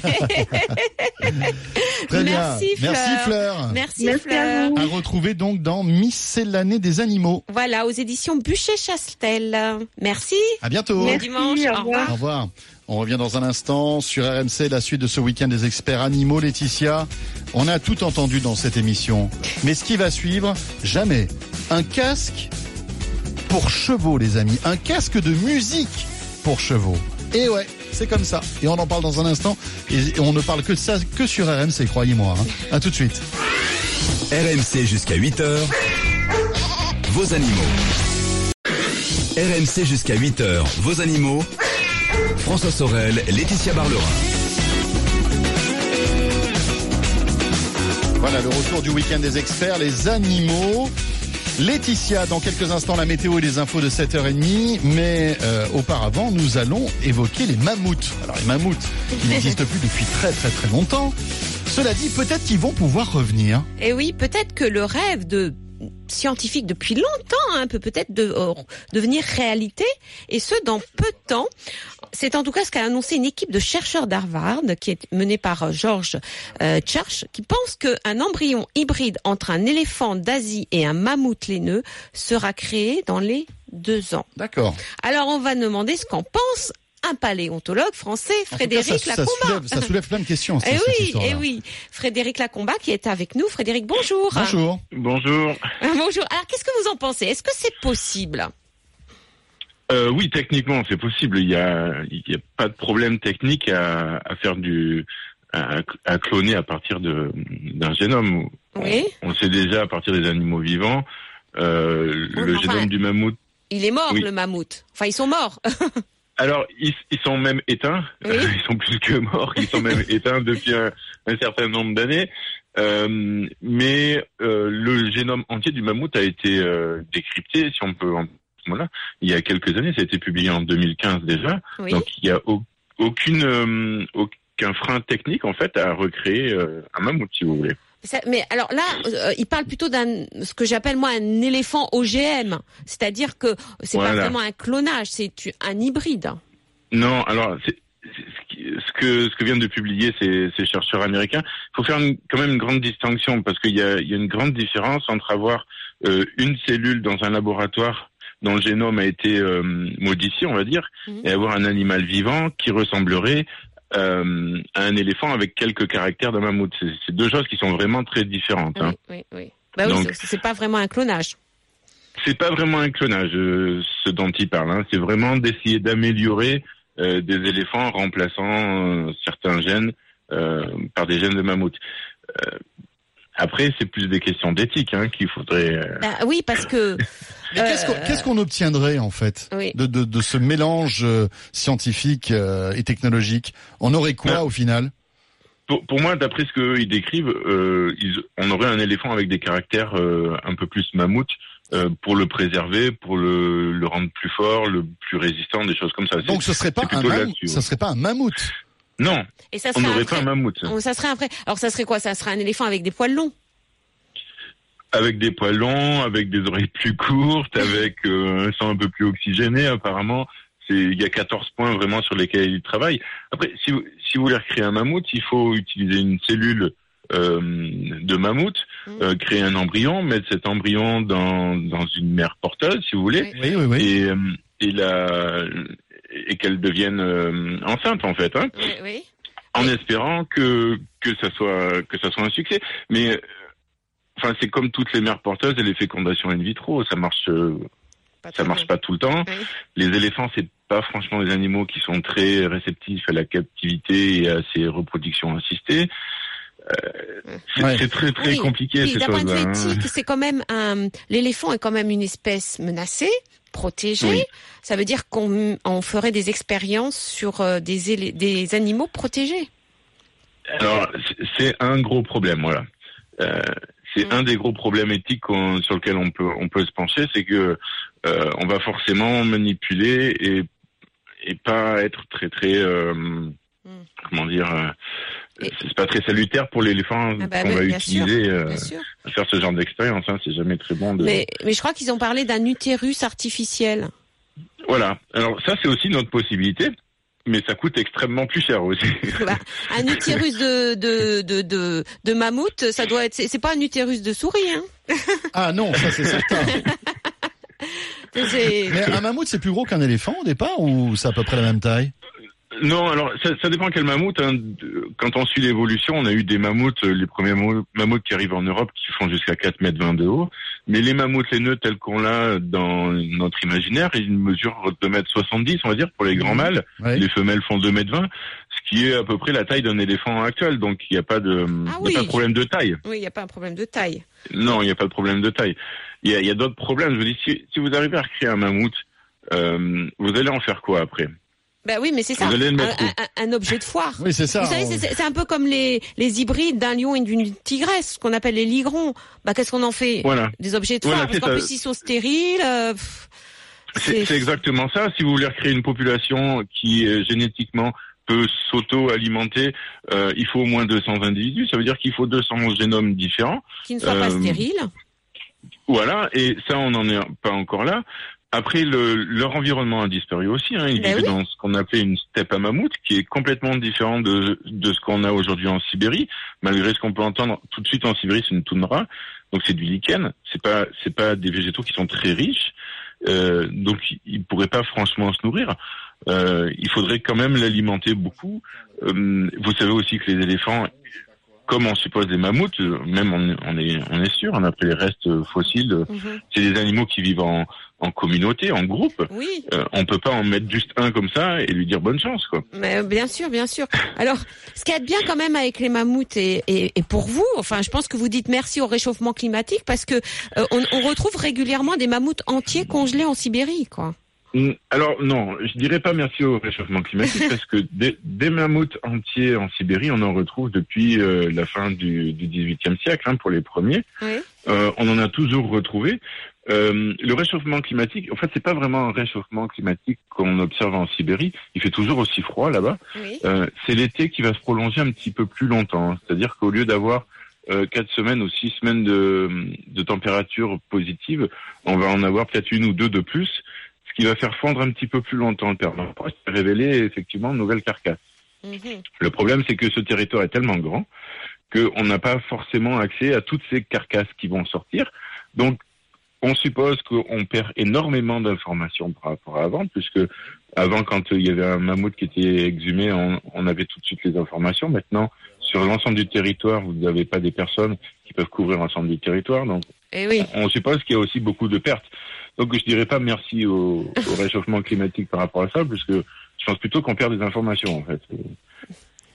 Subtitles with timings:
[2.08, 2.38] Très bien.
[2.40, 2.92] Merci, Fleur.
[2.92, 3.70] Merci Fleur.
[3.72, 4.70] Merci, Merci à Fleur.
[4.70, 4.78] vous.
[4.78, 7.44] À retrouver donc dans Miscellanée des animaux.
[7.52, 9.56] Voilà, aux éditions Bûcher-Chastel.
[10.00, 10.36] Merci.
[10.62, 10.96] À bientôt.
[10.98, 11.58] Bon Merci, dimanche.
[11.70, 12.08] au revoir.
[12.08, 12.48] Au revoir.
[12.88, 16.40] On revient dans un instant sur RMC, la suite de ce week-end des experts animaux.
[16.40, 17.06] Laetitia,
[17.54, 19.30] on a tout entendu dans cette émission.
[19.62, 21.28] Mais ce qui va suivre, jamais.
[21.70, 22.48] Un casque
[23.48, 24.58] pour chevaux, les amis.
[24.64, 26.06] Un casque de musique
[26.42, 26.96] pour chevaux.
[27.32, 28.40] Et ouais, c'est comme ça.
[28.62, 29.56] Et on en parle dans un instant.
[29.90, 32.34] Et on ne parle que de ça que sur RMC, croyez-moi.
[32.38, 32.46] Hein.
[32.72, 33.20] À tout de suite.
[34.32, 35.58] RMC jusqu'à 8h.
[37.12, 37.68] Vos animaux.
[39.36, 40.62] RMC jusqu'à 8h.
[40.78, 41.44] Vos animaux.
[42.38, 44.02] François Sorel, Laetitia Barlerin.
[48.20, 50.90] Voilà le retour du week-end des experts, les animaux.
[51.60, 54.80] Laetitia, dans quelques instants, la météo et les infos de 7h30.
[54.82, 58.10] Mais euh, auparavant, nous allons évoquer les mammouths.
[58.24, 58.88] Alors les mammouths,
[59.20, 61.12] qui n'existent plus depuis très très très longtemps.
[61.66, 63.62] Cela dit, peut-être qu'ils vont pouvoir revenir.
[63.80, 65.54] Et oui, peut-être que le rêve de
[66.08, 68.52] scientifique depuis longtemps hein, peut peut-être de- euh,
[68.92, 69.84] devenir réalité,
[70.28, 71.46] et ce dans peu de temps.
[72.12, 75.38] C'est en tout cas ce qu'a annoncé une équipe de chercheurs d'Harvard, qui est menée
[75.38, 76.18] par euh, George
[76.62, 81.82] euh, Church, qui pense qu'un embryon hybride entre un éléphant d'Asie et un mammouth laineux
[82.12, 84.26] sera créé dans les deux ans.
[84.36, 84.74] D'accord.
[85.02, 86.72] Alors on va demander ce qu'en pense
[87.08, 89.30] un paléontologue français, tout cas, Frédéric ça, ça Lacomba.
[89.46, 90.58] soulève, ça soulève plein de questions.
[90.66, 91.30] Eh oui, histoire-là.
[91.32, 93.48] eh oui, Frédéric Lacomba qui est avec nous.
[93.48, 94.30] Frédéric, bonjour.
[94.34, 94.78] Bonjour.
[94.92, 95.54] Bonjour.
[95.80, 96.24] Bonjour.
[96.30, 97.24] Alors, qu'est-ce que vous en pensez?
[97.26, 98.46] Est-ce que c'est possible?
[99.90, 101.38] Euh, oui, techniquement, c'est possible.
[101.38, 105.04] Il y a, il y a pas de problème technique à, à faire du,
[105.52, 107.32] à, à cloner à partir de
[107.74, 108.48] d'un génome.
[108.76, 109.04] Oui.
[109.22, 111.04] On, sait déjà à partir des animaux vivants.
[111.56, 113.36] Euh, Oui, le enfin- génome du mammouth.
[113.70, 114.20] Il est mort, Oui.
[114.20, 114.84] le mammouth.
[114.92, 115.60] Enfin, ils sont morts.
[116.36, 118.02] Alors, ils, ils sont même éteints.
[118.24, 118.30] Oui.
[118.54, 119.52] Ils sont plus que morts.
[119.56, 120.90] Ils sont même éteints depuis un,
[121.26, 122.30] un certain nombre d'années.
[122.78, 128.14] Euh, mais euh, le génome entier du mammouth a été euh, décrypté, si on peut.
[128.14, 128.26] En,
[128.66, 128.88] voilà,
[129.20, 131.60] il y a quelques années, ça a été publié en 2015 déjà.
[131.78, 131.90] Oui.
[131.92, 132.62] Donc, il y a au-
[132.98, 137.74] aucune euh, aucun frein technique en fait à recréer euh, un mammouth, si vous voulez.
[138.26, 142.58] Mais alors là, euh, il parle plutôt d'un ce que j'appelle moi un éléphant OGM,
[142.86, 143.48] c'est-à-dire que
[143.82, 144.22] c'est pas Voilà.
[144.22, 146.30] vraiment un clonage, c'est un hybride.
[146.92, 151.42] Non, alors ce, que ce que viennent de publier ces, ces chercheurs américains.
[151.44, 154.14] Il faut faire une- quand même une grande distinction parce qu'il y a, il y
[154.14, 155.66] a une grande différence entre avoir
[156.38, 158.09] une cellule dans un laboratoire
[158.42, 159.62] dont le génome a été euh,
[159.98, 161.20] modifié, on va dire, Mhm.
[161.24, 163.46] et avoir un animal vivant qui ressemblerait
[163.96, 166.72] euh, à un éléphant avec quelques caractères d'un mammouth.
[167.06, 168.80] C'est deux choses qui sont vraiment très différentes.
[168.80, 168.94] hein.
[169.08, 169.52] Oui, oui, oui.
[169.76, 171.36] Bah oui, c'est- pas vraiment un clonage.
[172.24, 174.70] C'est pas vraiment un clonage, euh, ce dont il parle.
[174.70, 174.86] hein.
[174.92, 176.62] C'est vraiment d'essayer d'améliorer
[176.98, 179.92] euh, des éléphants en remplaçant certains gènes
[180.94, 181.74] par des gènes de mammouth.
[183.40, 185.74] Après, c'est plus des questions d'éthique hein, qu'il faudrait.
[185.74, 186.96] euh, Bah oui, parce que
[187.54, 189.72] Mais qu'est-ce qu'on Euh, qu'est-ce qu'on obtiendrait en fait Oui.
[189.74, 193.54] de, de, de ce mélange euh, scientifique euh, et technologique?
[193.80, 194.90] On aurait quoi Ben, au final?
[195.66, 199.38] Pour, pour moi, d'après ce qu'ils décrivent, euh, ils- on aurait un éléphant avec des
[199.38, 201.28] caractères euh, un peu plus mammouth
[201.72, 205.92] euh, pour le préserver, pour le, le rendre plus fort, le plus résistant, des choses
[205.92, 206.16] comme ça.
[206.20, 208.32] C'est- Donc ce serait pas un mammouth, ça serait pas un mammouth.
[209.00, 210.58] Non, et ça on serait n'aurait un pas un mammouth.
[210.80, 211.28] Ça serait un vrai.
[211.46, 211.98] Alors ça serait quoi?
[211.98, 213.32] Ça serait un éléphant avec des poils longs?
[214.92, 218.88] Avec des poils longs, avec des oreilles plus courtes, avec euh, un sang un peu
[218.88, 220.26] plus oxygéné apparemment.
[220.68, 223.00] C'est il y a 14 points vraiment sur lesquels il travaille.
[223.32, 226.72] Après, si vous, si vous voulez recréer un mammouth, il faut utiliser une cellule
[227.12, 228.90] euh, de mammouth, Mm.
[229.02, 233.30] euh, créer un embryon, mettre cet embryon dans, dans une mère porteuse, si vous voulez,
[233.42, 233.82] Oui, oui, oui.
[233.82, 234.16] et, euh,
[234.60, 235.42] et, la,
[236.12, 238.34] et qu'elle devienne euh, enceinte en fait.
[238.36, 239.04] Hein Oui, oui.
[239.54, 242.60] en espérant que que ça soit que ça soit un succès.
[242.90, 243.20] Mais euh,
[244.18, 247.58] enfin, c'est comme toutes les mères porteuses et les fécondations in vitro, ça marche euh,
[248.22, 248.66] Pas ça marche bien.
[248.68, 249.24] pas tout le temps.
[249.26, 249.34] Oui.
[249.76, 254.28] Les éléphants, c'est pas franchement des animaux qui sont très réceptifs à la captivité et
[254.30, 255.88] à ces reproductions assistées.
[256.60, 257.88] Euh, c'est Ouais.
[257.88, 259.42] très très Oui, compliqué d'un point de choses-là.
[259.42, 259.70] vue hein.
[259.72, 260.88] éthique, c'est quand même un.
[261.08, 263.10] L'éléphant est quand même une espèce menacée,
[263.60, 264.06] protégée.
[264.08, 264.22] Oui.
[264.62, 269.48] Ça veut dire qu'on on ferait des expériences sur euh, des, des animaux protégés.
[270.58, 270.88] Alors,
[271.36, 272.64] c'est- un gros problème, voilà.
[273.20, 273.42] Euh,
[273.92, 274.12] c'est Mm.
[274.18, 275.26] un des gros problèmes éthiques
[275.66, 277.58] sur lequel on peut on peut se pencher, c'est que
[278.06, 280.42] euh, on va forcément manipuler et
[281.30, 282.94] et pas être très très euh,
[284.08, 284.72] comment dire Mm.
[285.40, 288.44] C'est pas très salutaire pour l'éléphant Ah bah qu'on oui, va bien sûr, utiliser euh,
[288.46, 288.78] Bien sûr.
[289.04, 290.04] à faire ce genre d'expérience.
[290.08, 291.04] Hein, c'est jamais très bon de.
[291.04, 293.88] Mais, mais je crois qu'ils ont parlé d'un utérus artificiel.
[294.68, 294.98] Voilà.
[295.14, 296.68] Alors ça c'est aussi notre possibilité.
[297.26, 298.86] Mais ça coûte extrêmement plus cher aussi.
[299.26, 299.36] Bah,
[299.78, 303.14] un utérus de, de, de, de, de mammouth, ça doit être.
[303.14, 304.62] C'est pas un utérus de souris, hein.
[305.34, 306.38] Ah non, ça c'est certain.
[308.14, 311.36] Mais un mammouth c'est plus gros qu'un éléphant au départ ou c'est à peu près
[311.36, 311.92] la même taille?
[312.62, 314.20] Non, alors ça, ça dépend quel mammouth.
[314.20, 314.34] hein.
[314.96, 317.34] Quand on suit l'évolution, on a eu des mammouths, euh, les premiers
[317.74, 320.28] mammouths qui arrivent en Europe qui font jusqu'à 4 mètres 20 de haut.
[320.66, 325.58] Mais les mammouths laineux tels qu'on l'a dans notre imaginaire, ils mesurent 2 mètres 70,
[325.62, 326.64] on va dire, pour les grands mâles.
[326.80, 326.98] Ouais.
[326.98, 329.78] Les femelles font 2 mètres 20, ce qui est à peu près la taille d'un
[329.78, 330.58] éléphant actuel.
[330.58, 331.92] Donc il n'y a pas de, il y a oui.
[331.94, 332.76] pas de problème de taille.
[332.84, 334.02] Oui, il n'y a pas un problème de taille.
[334.34, 335.54] Non, il n'y a pas de problème de taille.
[336.02, 336.92] Il y a, il y a d'autres problèmes.
[336.94, 338.74] Je vous dis, si, si vous arrivez à recréer un mammouth,
[339.32, 341.08] euh, vous allez en faire quoi après?
[341.66, 342.28] Ben oui, mais c'est ça.
[343.18, 343.92] Un, objet de foire.
[344.00, 344.40] Oui, c'est ça.
[344.42, 347.34] Vous savez, on- c'est- c'est un peu comme les, les hybrides d'un lion et d'une
[347.44, 348.94] tigresse, ce qu'on appelle les ligrons.
[349.24, 350.30] Bah, qu'est-ce qu'on en fait Voilà.
[350.40, 351.32] Des objets de Voilà, foire, parce c'est qu'en ça.
[351.34, 352.40] plus ils sont stériles.
[352.42, 353.08] euh, pff,
[353.76, 354.88] C'est c'est exactement ça.
[354.96, 357.72] Si vous voulez recréer une population qui euh, génétiquement
[358.06, 359.52] peut s'auto-alimenter,
[359.92, 361.46] euh, il faut au moins 200 individus.
[361.48, 363.42] Ça veut dire qu'il faut 200 génomes différents.
[363.66, 364.54] qui ne soient pas stériles.
[365.68, 366.08] Voilà.
[366.14, 367.82] Et ça, on n'en est pas encore là.
[368.32, 370.54] Après, le, leur environnement a disparu aussi.
[370.54, 370.68] Hein.
[370.68, 371.14] Ils Ben vivaient oui.
[371.14, 374.80] dans ce qu'on appelait une steppe à mammouth, qui est complètement différent de, de ce
[374.80, 376.08] qu'on a aujourd'hui en Sibérie.
[376.40, 378.86] Malgré ce qu'on peut entendre tout de suite en Sibérie, c'est une toundra,
[379.32, 380.12] donc c'est du lichen.
[380.30, 382.54] C'est pas, c'est pas des végétaux qui sont très riches,
[383.08, 385.54] euh, donc ils pourraient pas franchement se nourrir.
[386.08, 388.42] Euh, il faudrait quand même l'alimenter beaucoup.
[388.82, 390.66] Euh, vous savez aussi que les éléphants
[391.50, 394.52] comme on suppose des mammouths, euh, même on, on est on est sûr, on a
[394.52, 396.20] pris les restes fossiles, euh, Mhm.
[396.32, 397.44] c'est des animaux qui vivent en,
[397.80, 399.02] en communauté, en groupe.
[399.10, 401.98] Oui, Euh, on peut pas en mettre juste un comme ça et lui dire bonne
[401.98, 402.42] chance, quoi.
[402.52, 403.66] mais euh, bien sûr, bien sûr.
[403.98, 404.18] Alors,
[404.54, 407.62] ce qui est bien quand même avec les mammouths et, et, et pour vous, enfin,
[407.62, 409.94] je pense que vous dites merci au réchauffement climatique parce que
[410.38, 413.94] euh, on, on retrouve régulièrement des mammouths entiers congelés en Sibérie, quoi.
[414.34, 418.78] Mm, Alors non, je dirais pas merci au réchauffement climatique parce que des, des mammouths
[418.82, 423.30] entiers en Sibérie, on en retrouve depuis euh, la fin du, 18e siècle hein, pour
[423.30, 423.82] les premiers.
[424.02, 424.18] Oui.
[424.48, 426.00] Euh, on en a toujours retrouvé.
[426.48, 430.86] Euh, le réchauffement climatique, en fait, c'est pas vraiment un réchauffement climatique qu'on observe en
[430.88, 431.32] Sibérie.
[431.54, 432.78] Il fait toujours aussi froid là-bas.
[432.96, 433.18] Oui.
[433.24, 435.96] Euh, c'est l'été qui va se prolonger un petit peu plus longtemps.
[436.06, 437.06] C'est-à-dire qu'au lieu d'avoir
[437.50, 439.28] euh, quatre semaines ou six semaines de,
[439.66, 441.28] de température positive,
[441.66, 443.42] on va en avoir peut-être une ou deux de plus,
[443.90, 447.32] ce qui va faire fondre un petit peu plus longtemps le permafrost et révéler effectivement
[447.32, 447.98] de nouvelles carcasses.
[448.44, 448.82] Mhm.
[449.00, 450.86] Le problème, c'est que ce territoire est tellement grand
[451.52, 454.90] qu'on n'a pas forcément accès à toutes ces carcasses qui vont sortir.
[455.34, 455.60] Donc,
[456.22, 459.98] on suppose qu'on perd énormément d'informations par rapport à avant, puisque
[460.54, 463.84] avant, quand il y avait un mammouth qui était exhumé, on, on avait tout de
[463.86, 464.68] suite les informations.
[464.68, 468.98] Maintenant, sur l'ensemble du territoire, vous n'avez pas des personnes qui peuvent couvrir l'ensemble du
[468.98, 469.46] territoire.
[469.46, 470.22] Donc, Et Eh oui.
[470.34, 471.84] on suppose qu'il y a aussi beaucoup de pertes.
[472.40, 476.46] Donc, je dirais pas merci au, au réchauffement climatique par rapport à ça, puisque je
[476.46, 478.00] pense plutôt qu'on perd des informations, en fait.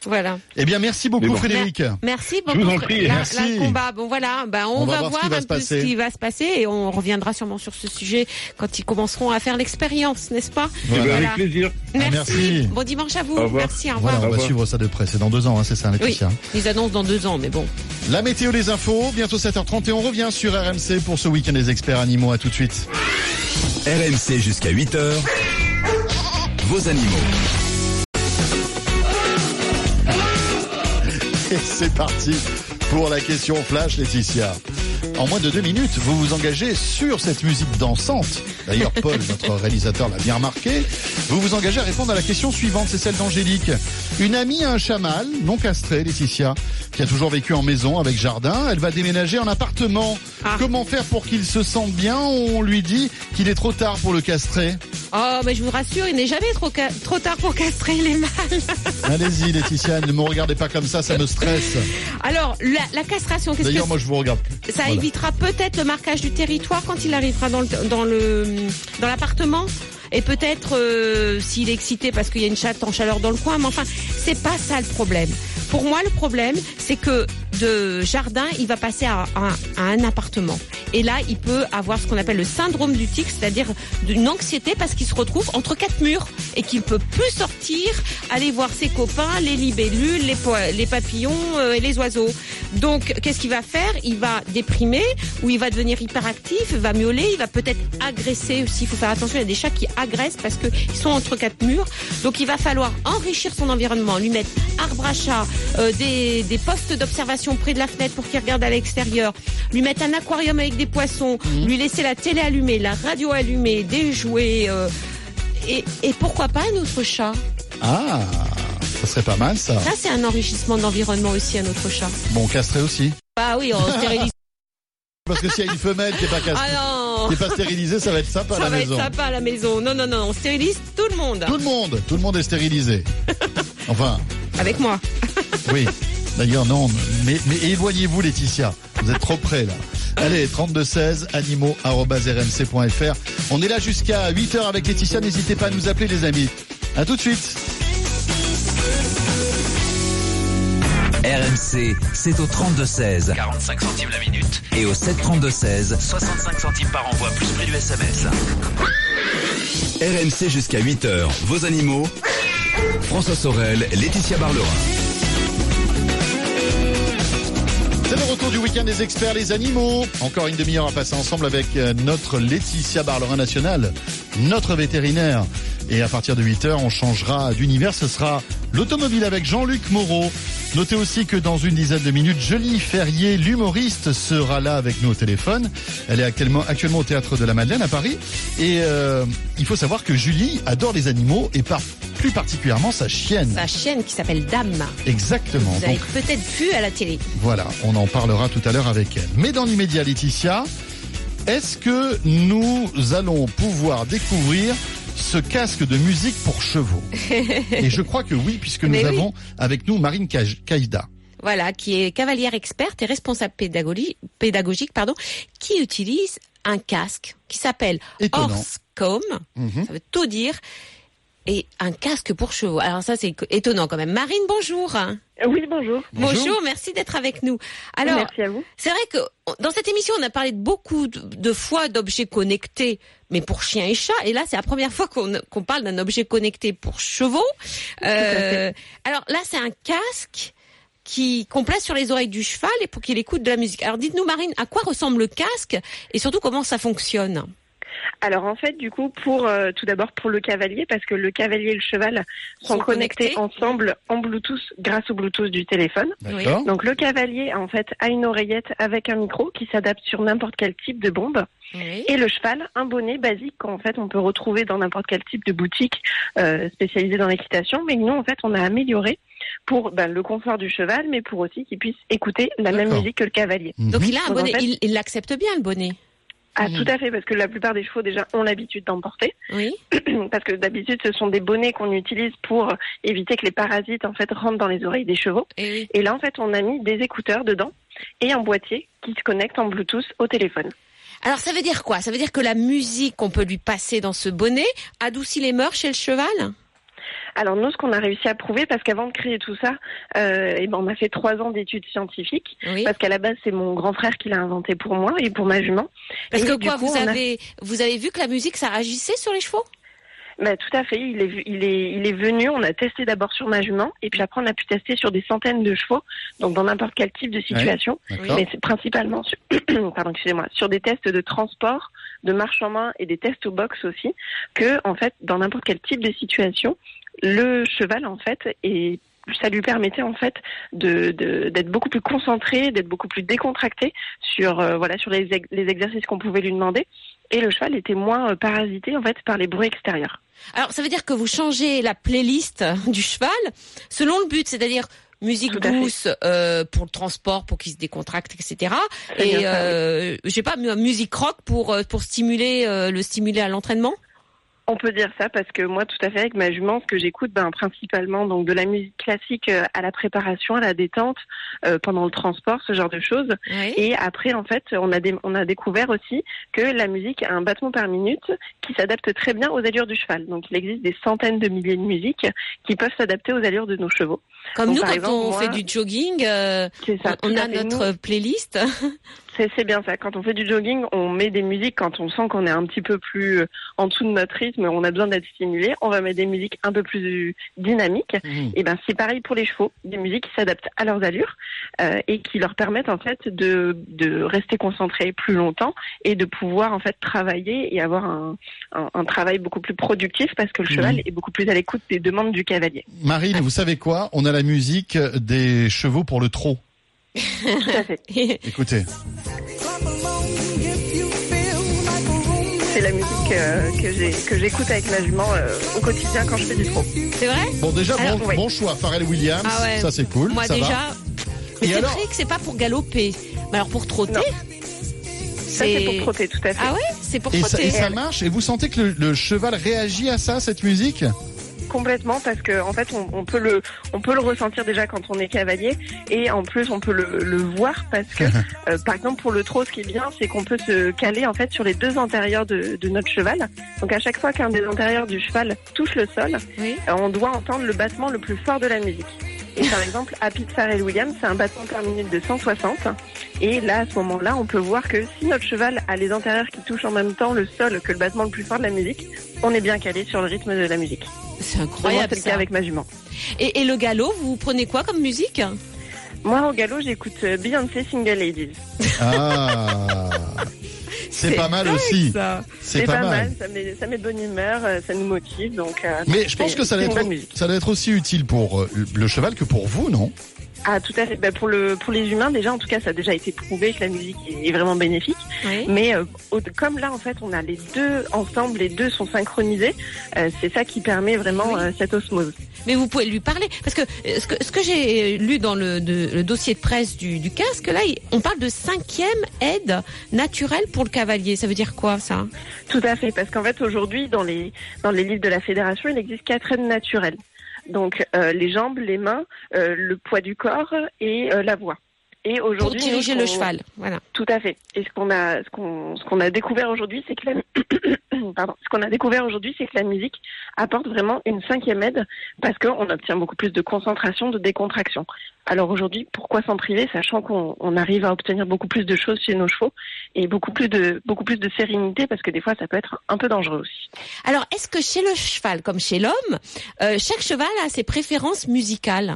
[0.05, 0.37] Voilà.
[0.55, 1.35] Eh bien, merci beaucoup, bon.
[1.35, 1.81] Frédéric.
[2.03, 2.65] Merci Je beaucoup.
[2.69, 3.07] vous en prie.
[3.07, 3.35] La- Merci.
[3.37, 3.91] la- le combat.
[3.91, 5.55] Bon voilà, ben on, On va va, voir ce voir, qui va un se peu
[5.55, 5.81] passer.
[5.81, 9.31] ce qui va se passer et on reviendra sûrement sur ce sujet quand ils commenceront
[9.31, 10.69] à faire l'expérience, n'est-ce pas?
[10.85, 11.15] Eh ben, Voilà.
[11.15, 11.71] avec plaisir.
[11.93, 12.11] Merci.
[12.11, 12.67] merci.
[12.71, 13.35] Bon dimanche à vous.
[13.35, 13.49] Au.
[13.49, 13.91] Merci.
[13.91, 14.31] Au Voilà, revoir.
[14.31, 15.05] on Au va suivre ça de près.
[15.07, 16.29] C'est dans deux ans, hein, c'est ça, Oui, Laetitia.
[16.53, 17.65] ils annoncent dans deux ans, mais bon.
[18.11, 21.69] La météo, les infos, bientôt 7h30 et on revient sur RMC pour ce week-end des
[21.69, 22.31] experts animaux.
[22.31, 22.87] À tout de suite.
[23.87, 24.99] RMC jusqu'à 8h.
[26.67, 27.64] Vos animaux.
[31.63, 32.35] c'est parti
[32.89, 34.53] pour la question flash, Laetitia.
[35.17, 38.43] En moins de deux minutes, vous vous engagez sur cette musique dansante.
[38.67, 40.83] D'ailleurs, Paul, notre réalisateur, l'a bien remarqué.
[41.29, 43.71] Vous vous engagez à répondre à la question suivante, c'est celle d'Angélique.
[44.19, 46.53] Une amie a un chamal, non castré, Laetitia,
[46.91, 48.67] qui a toujours vécu en maison avec jardin.
[48.69, 50.17] Elle va déménager en appartement.
[50.43, 50.57] Ah.
[50.59, 52.17] Comment faire pour qu'il se sente bien?
[52.17, 54.75] On lui dit qu'il est trop tard pour le castrer.
[55.13, 56.69] Oh, mais je vous rassure, il n'est jamais trop,
[57.19, 58.29] tard pour castrer les mâles.
[59.03, 61.77] Allez-y, Laetitia, ne me regardez pas comme ça, ça me stresse.
[62.21, 64.73] Alors, la, la castration, qu'est-ce que D'ailleurs, moi, je vous regarde plus.
[64.73, 65.04] ça Voilà.
[65.05, 68.05] Évitera peut-être le marquage du territoire quand il arrivera dans
[69.01, 69.67] l'appartement.
[70.11, 73.29] Et peut-être euh, s'il est excité parce qu'il y a une chatte en chaleur dans
[73.29, 73.57] le coin.
[73.59, 75.29] Mais enfin c'est pas ça le problème.
[75.69, 77.27] Pour moi le problème c'est que
[77.59, 79.25] de jardin il va passer à,
[79.77, 80.59] un appartement
[80.93, 83.67] et là il peut avoir ce qu'on appelle le syndrome du tic c'est-à-dire
[84.03, 87.89] d'une anxiété parce qu'il se retrouve entre quatre murs et qu'il peut plus sortir
[88.29, 92.29] aller voir ses copains les libellules les, papillons euh, et les oiseaux
[92.75, 93.93] donc, qu'est-ce qu'il va faire?
[94.03, 95.03] Il va déprimer
[95.43, 98.83] ou il va devenir hyperactif, il va miauler, il va peut-être agresser aussi.
[98.83, 101.35] Il faut faire attention, il y a des chats qui agressent parce qu'ils sont entre
[101.35, 101.85] quatre murs.
[102.23, 105.45] Donc, il va falloir enrichir son environnement, lui mettre arbre à chat,
[105.79, 109.31] euh, des postes d'observation près de la fenêtre pour qu'il regarde à l'extérieur,
[109.71, 113.83] lui mettre un aquarium avec des poissons, lui laisser la télé allumée, la radio allumée,
[113.83, 114.65] des jouets.
[114.69, 114.89] euh,
[115.67, 117.33] et, et pourquoi pas un autre chat?
[117.81, 118.21] Ah,
[119.01, 119.79] ça serait pas mal, ça.
[119.81, 122.09] Ça, c'est un enrichissement de l'environnement aussi, un autre chat.
[122.31, 123.11] Bon, castré aussi.
[123.35, 124.31] Bah oui, on stérilise.
[125.27, 127.49] Parce que s'il y a une femelle qui est pas castrée, Ah qui est pas
[127.49, 128.93] stérilisée, ça va être sympa à Ça la va maison.
[128.95, 129.81] être sympa à la maison.
[129.81, 131.43] Non, non, non, on stérilise tout le monde.
[131.47, 133.03] Tout le monde, tout le monde est stérilisé.
[133.87, 134.19] Enfin,
[134.59, 134.99] Avec moi.
[135.73, 135.87] oui.
[136.37, 136.89] D'ailleurs, non.
[137.25, 138.73] Mais, mais éloignez-vous, Laetitia.
[139.01, 139.73] Vous êtes trop près, là.
[140.17, 143.13] Allez, 3216 animaux.rmc.fr.
[143.51, 145.19] On est là jusqu'à 8h avec Laetitia.
[145.21, 146.49] N'hésitez pas à nous appeler, les amis.
[146.97, 147.55] À tout de suite.
[151.23, 153.33] RMC, c'est au 32-16.
[153.33, 154.61] 45 centimes la minute.
[154.77, 155.99] Et au 732-16.
[155.99, 158.27] 65 centimes par envoi, plus prix du SMS.
[160.01, 161.27] RMC jusqu'à 8h.
[161.45, 162.07] Vos animaux.
[163.03, 164.94] François Sorel, Laetitia Barlerin.
[168.07, 170.05] C'est le retour du week-end des experts, les animaux.
[170.21, 173.91] Encore une demi-heure à passer ensemble avec euh, notre Laetitia Barlerin nationale,
[174.41, 175.43] notre vétérinaire.
[175.89, 177.95] Et à partir de 8h, on changera d'univers.
[177.95, 180.31] Ce sera l'automobile avec Jean-Luc Moreau.
[180.75, 185.09] Notez aussi que dans une dizaine de minutes, Jolie Ferrier, l'humoriste, sera là avec nous
[185.09, 185.71] au téléphone.
[186.07, 188.17] Elle est actuellement, actuellement au Théâtre de la Madeleine à Paris.
[188.59, 189.25] Et euh,
[189.57, 191.81] il faut savoir que Julie adore les animaux et par,
[192.25, 193.53] plus particulièrement sa chienne.
[193.53, 194.83] Sa chienne qui s'appelle Dame.
[195.05, 195.69] Exactement.
[195.69, 197.19] Vous avez peut-être vu à la télé.
[197.35, 199.29] voilà, on en parlera tout à l'heure avec elle.
[199.37, 200.63] Mais dans l'immédiat, Laetitia,
[201.45, 204.73] est-ce que nous allons pouvoir découvrir
[205.15, 207.03] ce casque de musique pour chevaux?
[207.71, 209.09] Et je crois que oui, puisque nous Mais oui.
[209.19, 211.07] avons avec nous Marine Kaïda.
[211.43, 215.13] Voilà, qui est cavalière experte et responsable pédagogique, pédagogique pardon,
[215.59, 217.99] qui utilise un casque qui s'appelle.
[218.31, 219.21] Horsecomb.
[219.55, 219.85] Mhm.
[219.85, 220.55] Ça veut tout dire.
[221.47, 222.79] Et un casque pour chevaux.
[222.79, 224.11] Alors ça, c'est étonnant quand même.
[224.11, 224.95] Marine, bonjour.
[225.45, 226.01] Oui, bonjour.
[226.13, 227.59] Bonjour, merci d'être avec nous.
[227.95, 228.63] Alors, Merci à vous.
[228.77, 229.19] c'est vrai que
[229.59, 233.61] dans cette émission, on a parlé de beaucoup de, de fois d'objets connectés, mais pour
[233.61, 234.13] chiens et chats.
[234.25, 237.43] Et là, c'est la première fois qu'on qu'on parle d'un objet connecté pour chevaux.
[238.03, 238.71] Euh,
[239.03, 240.53] alors là, c'est un casque
[241.03, 243.83] qui qu'on place sur les oreilles du cheval et pour qu'il écoute de la musique.
[243.83, 245.77] Alors dites-nous, Marine, à quoi ressemble le casque
[246.11, 247.45] et surtout comment ça fonctionne?
[248.21, 251.31] Alors en fait, du coup, pour euh, tout d'abord pour le cavalier, parce que le
[251.31, 252.23] cavalier et le cheval
[252.61, 253.39] sont, Sont connectés, connectés.
[253.39, 256.09] ensemble en Bluetooth grâce au Bluetooth du téléphone.
[256.21, 256.63] D'accord.
[256.65, 260.55] Donc le cavalier en fait a une oreillette avec un micro qui s'adapte sur n'importe
[260.57, 261.45] quel type de bombe.
[261.73, 262.05] Oui.
[262.07, 265.43] Et le cheval, un bonnet basique qu'en fait on peut retrouver dans n'importe quel type
[265.45, 266.01] de boutique
[266.37, 267.83] euh, spécialisée dans l'équitation.
[267.85, 269.19] Mais nous en fait on a amélioré
[269.65, 273.17] pour ben, le confort du cheval, mais pour aussi qu'il puisse écouter la même musique
[273.17, 273.73] que le cavalier.
[273.77, 274.07] Donc Mhm.
[274.09, 275.89] il a un Donc, en bonnet, fait- il l'accepte bien le bonnet.
[276.57, 276.83] Ah Mhm.
[276.83, 279.33] tout à fait, parce que la plupart des chevaux déjà ont l'habitude d'en porter.
[279.51, 279.75] Oui.
[280.31, 282.71] parce que d'habitude ce sont des bonnets qu'on utilise pour
[283.03, 285.47] éviter que les parasites en fait rentrent dans les oreilles des chevaux.
[285.57, 285.89] Et oui.
[285.93, 287.71] Et là en fait on a mis des écouteurs dedans
[288.21, 290.69] et un boîtier qui se connecte en Bluetooth au téléphone.
[291.23, 292.01] Alors ça veut dire quoi?
[292.01, 294.65] Ça veut dire que la musique qu'on peut lui passer dans ce bonnet
[294.99, 296.53] adoucit les mœurs chez le cheval?
[297.35, 299.73] Alors nous ce qu'on a réussi à prouver parce qu'avant de créer tout ça,
[300.17, 302.83] euh, eh ben, on a fait trois ans d'études scientifiques Oui.
[302.85, 305.45] parce qu'à la base c'est mon grand frère qui l'a inventé pour moi et pour
[305.45, 305.89] ma jument.
[306.31, 308.71] Parce Et que quoi, coup, vous a- avez vous avez vu que la musique ça
[308.73, 309.63] agissait sur les chevaux?
[310.37, 313.31] Bah, tout à fait, il est, il, est, il est venu, on a testé d'abord
[313.31, 316.01] sur ma jument, et puis après on a pu tester sur des centaines de chevaux,
[316.41, 318.35] donc dans n'importe quel type de situation, D'accord.
[318.35, 319.37] mais c'est principalement sur,
[319.95, 321.89] pardon, excusez-moi, sur des tests de transport,
[322.25, 324.13] de marche en main et des tests au box aussi,
[324.55, 326.75] que en fait, dans n'importe quel type de situation,
[327.23, 328.99] le cheval en fait est
[329.41, 330.35] ça lui permettait en fait
[330.73, 335.27] de de- d'être beaucoup plus concentré, d'être beaucoup plus décontracté sur euh, voilà sur les,
[335.31, 336.85] ex- les exercices qu'on pouvait lui demander
[337.31, 340.21] et le cheval était moins euh, parasité en fait par les bruits extérieurs.
[340.53, 343.29] Alors ça veut dire que vous changez la playlist du cheval
[343.89, 344.85] selon le but, c'est-à-dire
[345.21, 348.75] musique douce euh, pour le transport, pour qu'il se décontracte, etc.
[349.17, 353.39] C'est Et euh, je sais pas, mu- musique rock pour pour stimuler euh, le stimuler
[353.41, 353.93] à l'entraînement?
[354.67, 356.97] On peut dire ça parce que moi, tout à fait, avec ma jument, ce que
[356.97, 361.17] j'écoute, ben, principalement donc de la musique classique euh, à la préparation, à la détente,
[361.65, 363.29] euh, pendant le transport, ce genre de choses.
[363.51, 363.73] Oui.
[363.77, 367.31] Et après, en fait, on a, dé- on a découvert aussi que la musique a
[367.33, 368.23] un battement par minute
[368.61, 370.25] qui s'adapte très bien aux allures du cheval.
[370.25, 372.25] Donc, il existe des centaines de milliers de musiques
[372.67, 374.21] qui peuvent s'adapter aux allures de nos chevaux.
[374.55, 376.69] Comme Donc, nous quand exemple, on moi- fait du jogging, euh,
[377.03, 377.15] ça.
[377.23, 378.57] on a notre playlist.
[379.37, 379.97] C'est bien ça.
[379.97, 382.65] Quand on fait du jogging, on met des musiques quand on sent qu'on est un
[382.65, 383.45] petit peu plus euh,
[383.77, 385.73] en dessous de notre rythme, on a besoin d'être stimulé.
[385.81, 388.15] On va mettre des musiques un peu plus dynamiques.
[388.23, 388.51] Mhm.
[388.55, 391.35] Et ben c'est pareil pour les chevaux, des musiques qui s'adaptent à leurs allures
[391.81, 396.25] euh, et qui leur permettent en fait de, de rester concentrés plus longtemps et de
[396.25, 398.37] pouvoir en fait travailler et avoir un,
[398.73, 400.75] un, un travail beaucoup plus productif parce que le Mhm.
[400.75, 402.85] cheval est beaucoup plus à l'écoute des demandes du cavalier.
[403.03, 404.09] Marine, vous savez quoi?
[404.13, 406.57] On a la musique des chevaux pour le trot.
[407.15, 407.99] Tout à fait.
[408.47, 408.83] Écoutez.
[412.73, 413.71] C'est la musique euh,
[414.27, 416.83] que j'écoute avec ma jument euh, au quotidien quand je fais du trot.
[417.17, 417.47] C'est vrai?
[417.61, 418.75] Bon, déjà, Alors, bon, choix.
[418.75, 419.79] Pharrell Williams, Ah ouais.
[419.79, 420.33] ça c'est cool.
[420.33, 420.67] Moi ça déjà.
[420.67, 420.95] va.
[421.61, 423.13] Mais c'est alors vrai que c'est pas pour galoper.
[423.51, 424.13] Mais alors pour trotter?
[424.15, 424.21] Non.
[425.47, 426.59] Ça c'est pour trotter, tout à fait.
[426.61, 427.67] Ah ouais, c'est pour Et ça, trotter.
[427.67, 428.23] et ça marche?
[428.23, 431.05] Et vous sentez que le, le cheval réagit à ça, cette musique?
[431.69, 433.61] Complètement parce que en fait on, on peut le
[433.93, 435.77] on peut le ressentir déjà quand on est cavalier
[436.09, 438.23] et en plus on peut le, le voir parce que
[438.69, 441.25] euh, par exemple pour le trot ce qui est bien c'est qu'on peut se caler
[441.25, 443.49] en fait sur les deux antérieurs de, de notre cheval
[443.81, 446.75] donc à chaque fois qu'un des antérieurs du cheval touche le sol Oui.
[446.87, 449.05] euh, on doit entendre le battement le plus fort de la musique
[449.57, 452.77] et par exemple à Pete Farrell Williams c'est un battement par minute de 160
[453.41, 456.11] et là à ce moment là on peut voir que si notre cheval a les
[456.11, 458.63] antérieurs qui touchent en même temps le sol que le battement le plus fort de
[458.63, 459.07] la musique
[459.43, 461.05] on est bien calé sur le rythme de la musique.
[461.39, 462.85] C'est incroyable c'est le cas avec ma jument.
[463.39, 465.41] Et, et le galop, vous prenez quoi comme musique?
[466.23, 468.53] Moi, au galop, j'écoute euh, Beyoncé Single Ladies.
[468.99, 470.09] Ah
[471.15, 472.11] C'est pas mal aussi.
[472.11, 472.43] Ça.
[472.61, 473.09] C'est pas, pas, mal.
[473.09, 475.55] mal, ça met, ça met de bonne humeur, euh, ça nous motive.
[475.55, 478.61] Donc, euh, Mais je pense que ça doit, être, ça doit être aussi utile pour
[478.61, 480.11] euh, le cheval que pour vous, non?
[480.67, 481.15] Ah, tout à fait.
[481.15, 483.73] Bah, pour, le, pour les humains, déjà, en tout cas, ça a déjà été prouvé
[483.73, 485.15] que la musique est, vraiment bénéfique.
[485.45, 485.65] Oui.
[485.67, 486.05] Mais euh,
[486.57, 489.75] comme là, en fait, on a les deux ensemble, les deux sont synchronisés,
[490.17, 491.59] euh, c'est ça qui permet vraiment Oui.
[491.61, 492.33] euh, cette osmose.
[492.65, 493.47] Mais vous pouvez lui parler.
[493.63, 496.59] Parce que euh, ce que, ce que j'ai lu dans le, de- le dossier de
[496.59, 499.07] presse du, du casque, là, on parle de cinquième
[499.41, 501.35] aide naturelle pour le cavalier.
[501.35, 502.25] Ça veut dire quoi, ça?
[502.69, 504.51] Tout à fait, parce qu'en fait, aujourd'hui, dans les,
[504.81, 507.17] dans les livres de la Fédération, il existe quatre aides naturelles.
[507.67, 509.25] Donc euh, les jambes, les mains,
[509.55, 511.77] euh, le poids du corps et euh, la voix.
[512.27, 513.61] Et Pour aujourd'hui, diriger le cheval.
[513.77, 513.99] Voilà.
[514.13, 514.57] Tout à fait.
[514.73, 517.35] Et ce qu'on a, ce qu'on, ce qu'on a découvert aujourd'hui, c'est que la,
[518.35, 520.19] pardon, ce qu'on a découvert aujourd'hui, c'est que la musique
[520.57, 522.03] apporte vraiment une cinquième aide
[522.41, 525.05] parce qu'on obtient beaucoup plus de concentration, de décontraction.
[525.45, 529.19] Alors aujourd'hui, pourquoi s'en priver, sachant qu'on on arrive à obtenir beaucoup plus de choses
[529.19, 529.71] chez nos chevaux
[530.15, 533.03] et beaucoup plus de, beaucoup plus de sérénité parce que des fois, ça peut être
[533.07, 533.91] un peu dangereux aussi.
[534.23, 536.39] Alors, est-ce que chez le cheval, comme chez l'homme,
[536.81, 539.15] euh, chaque cheval a ses préférences musicales?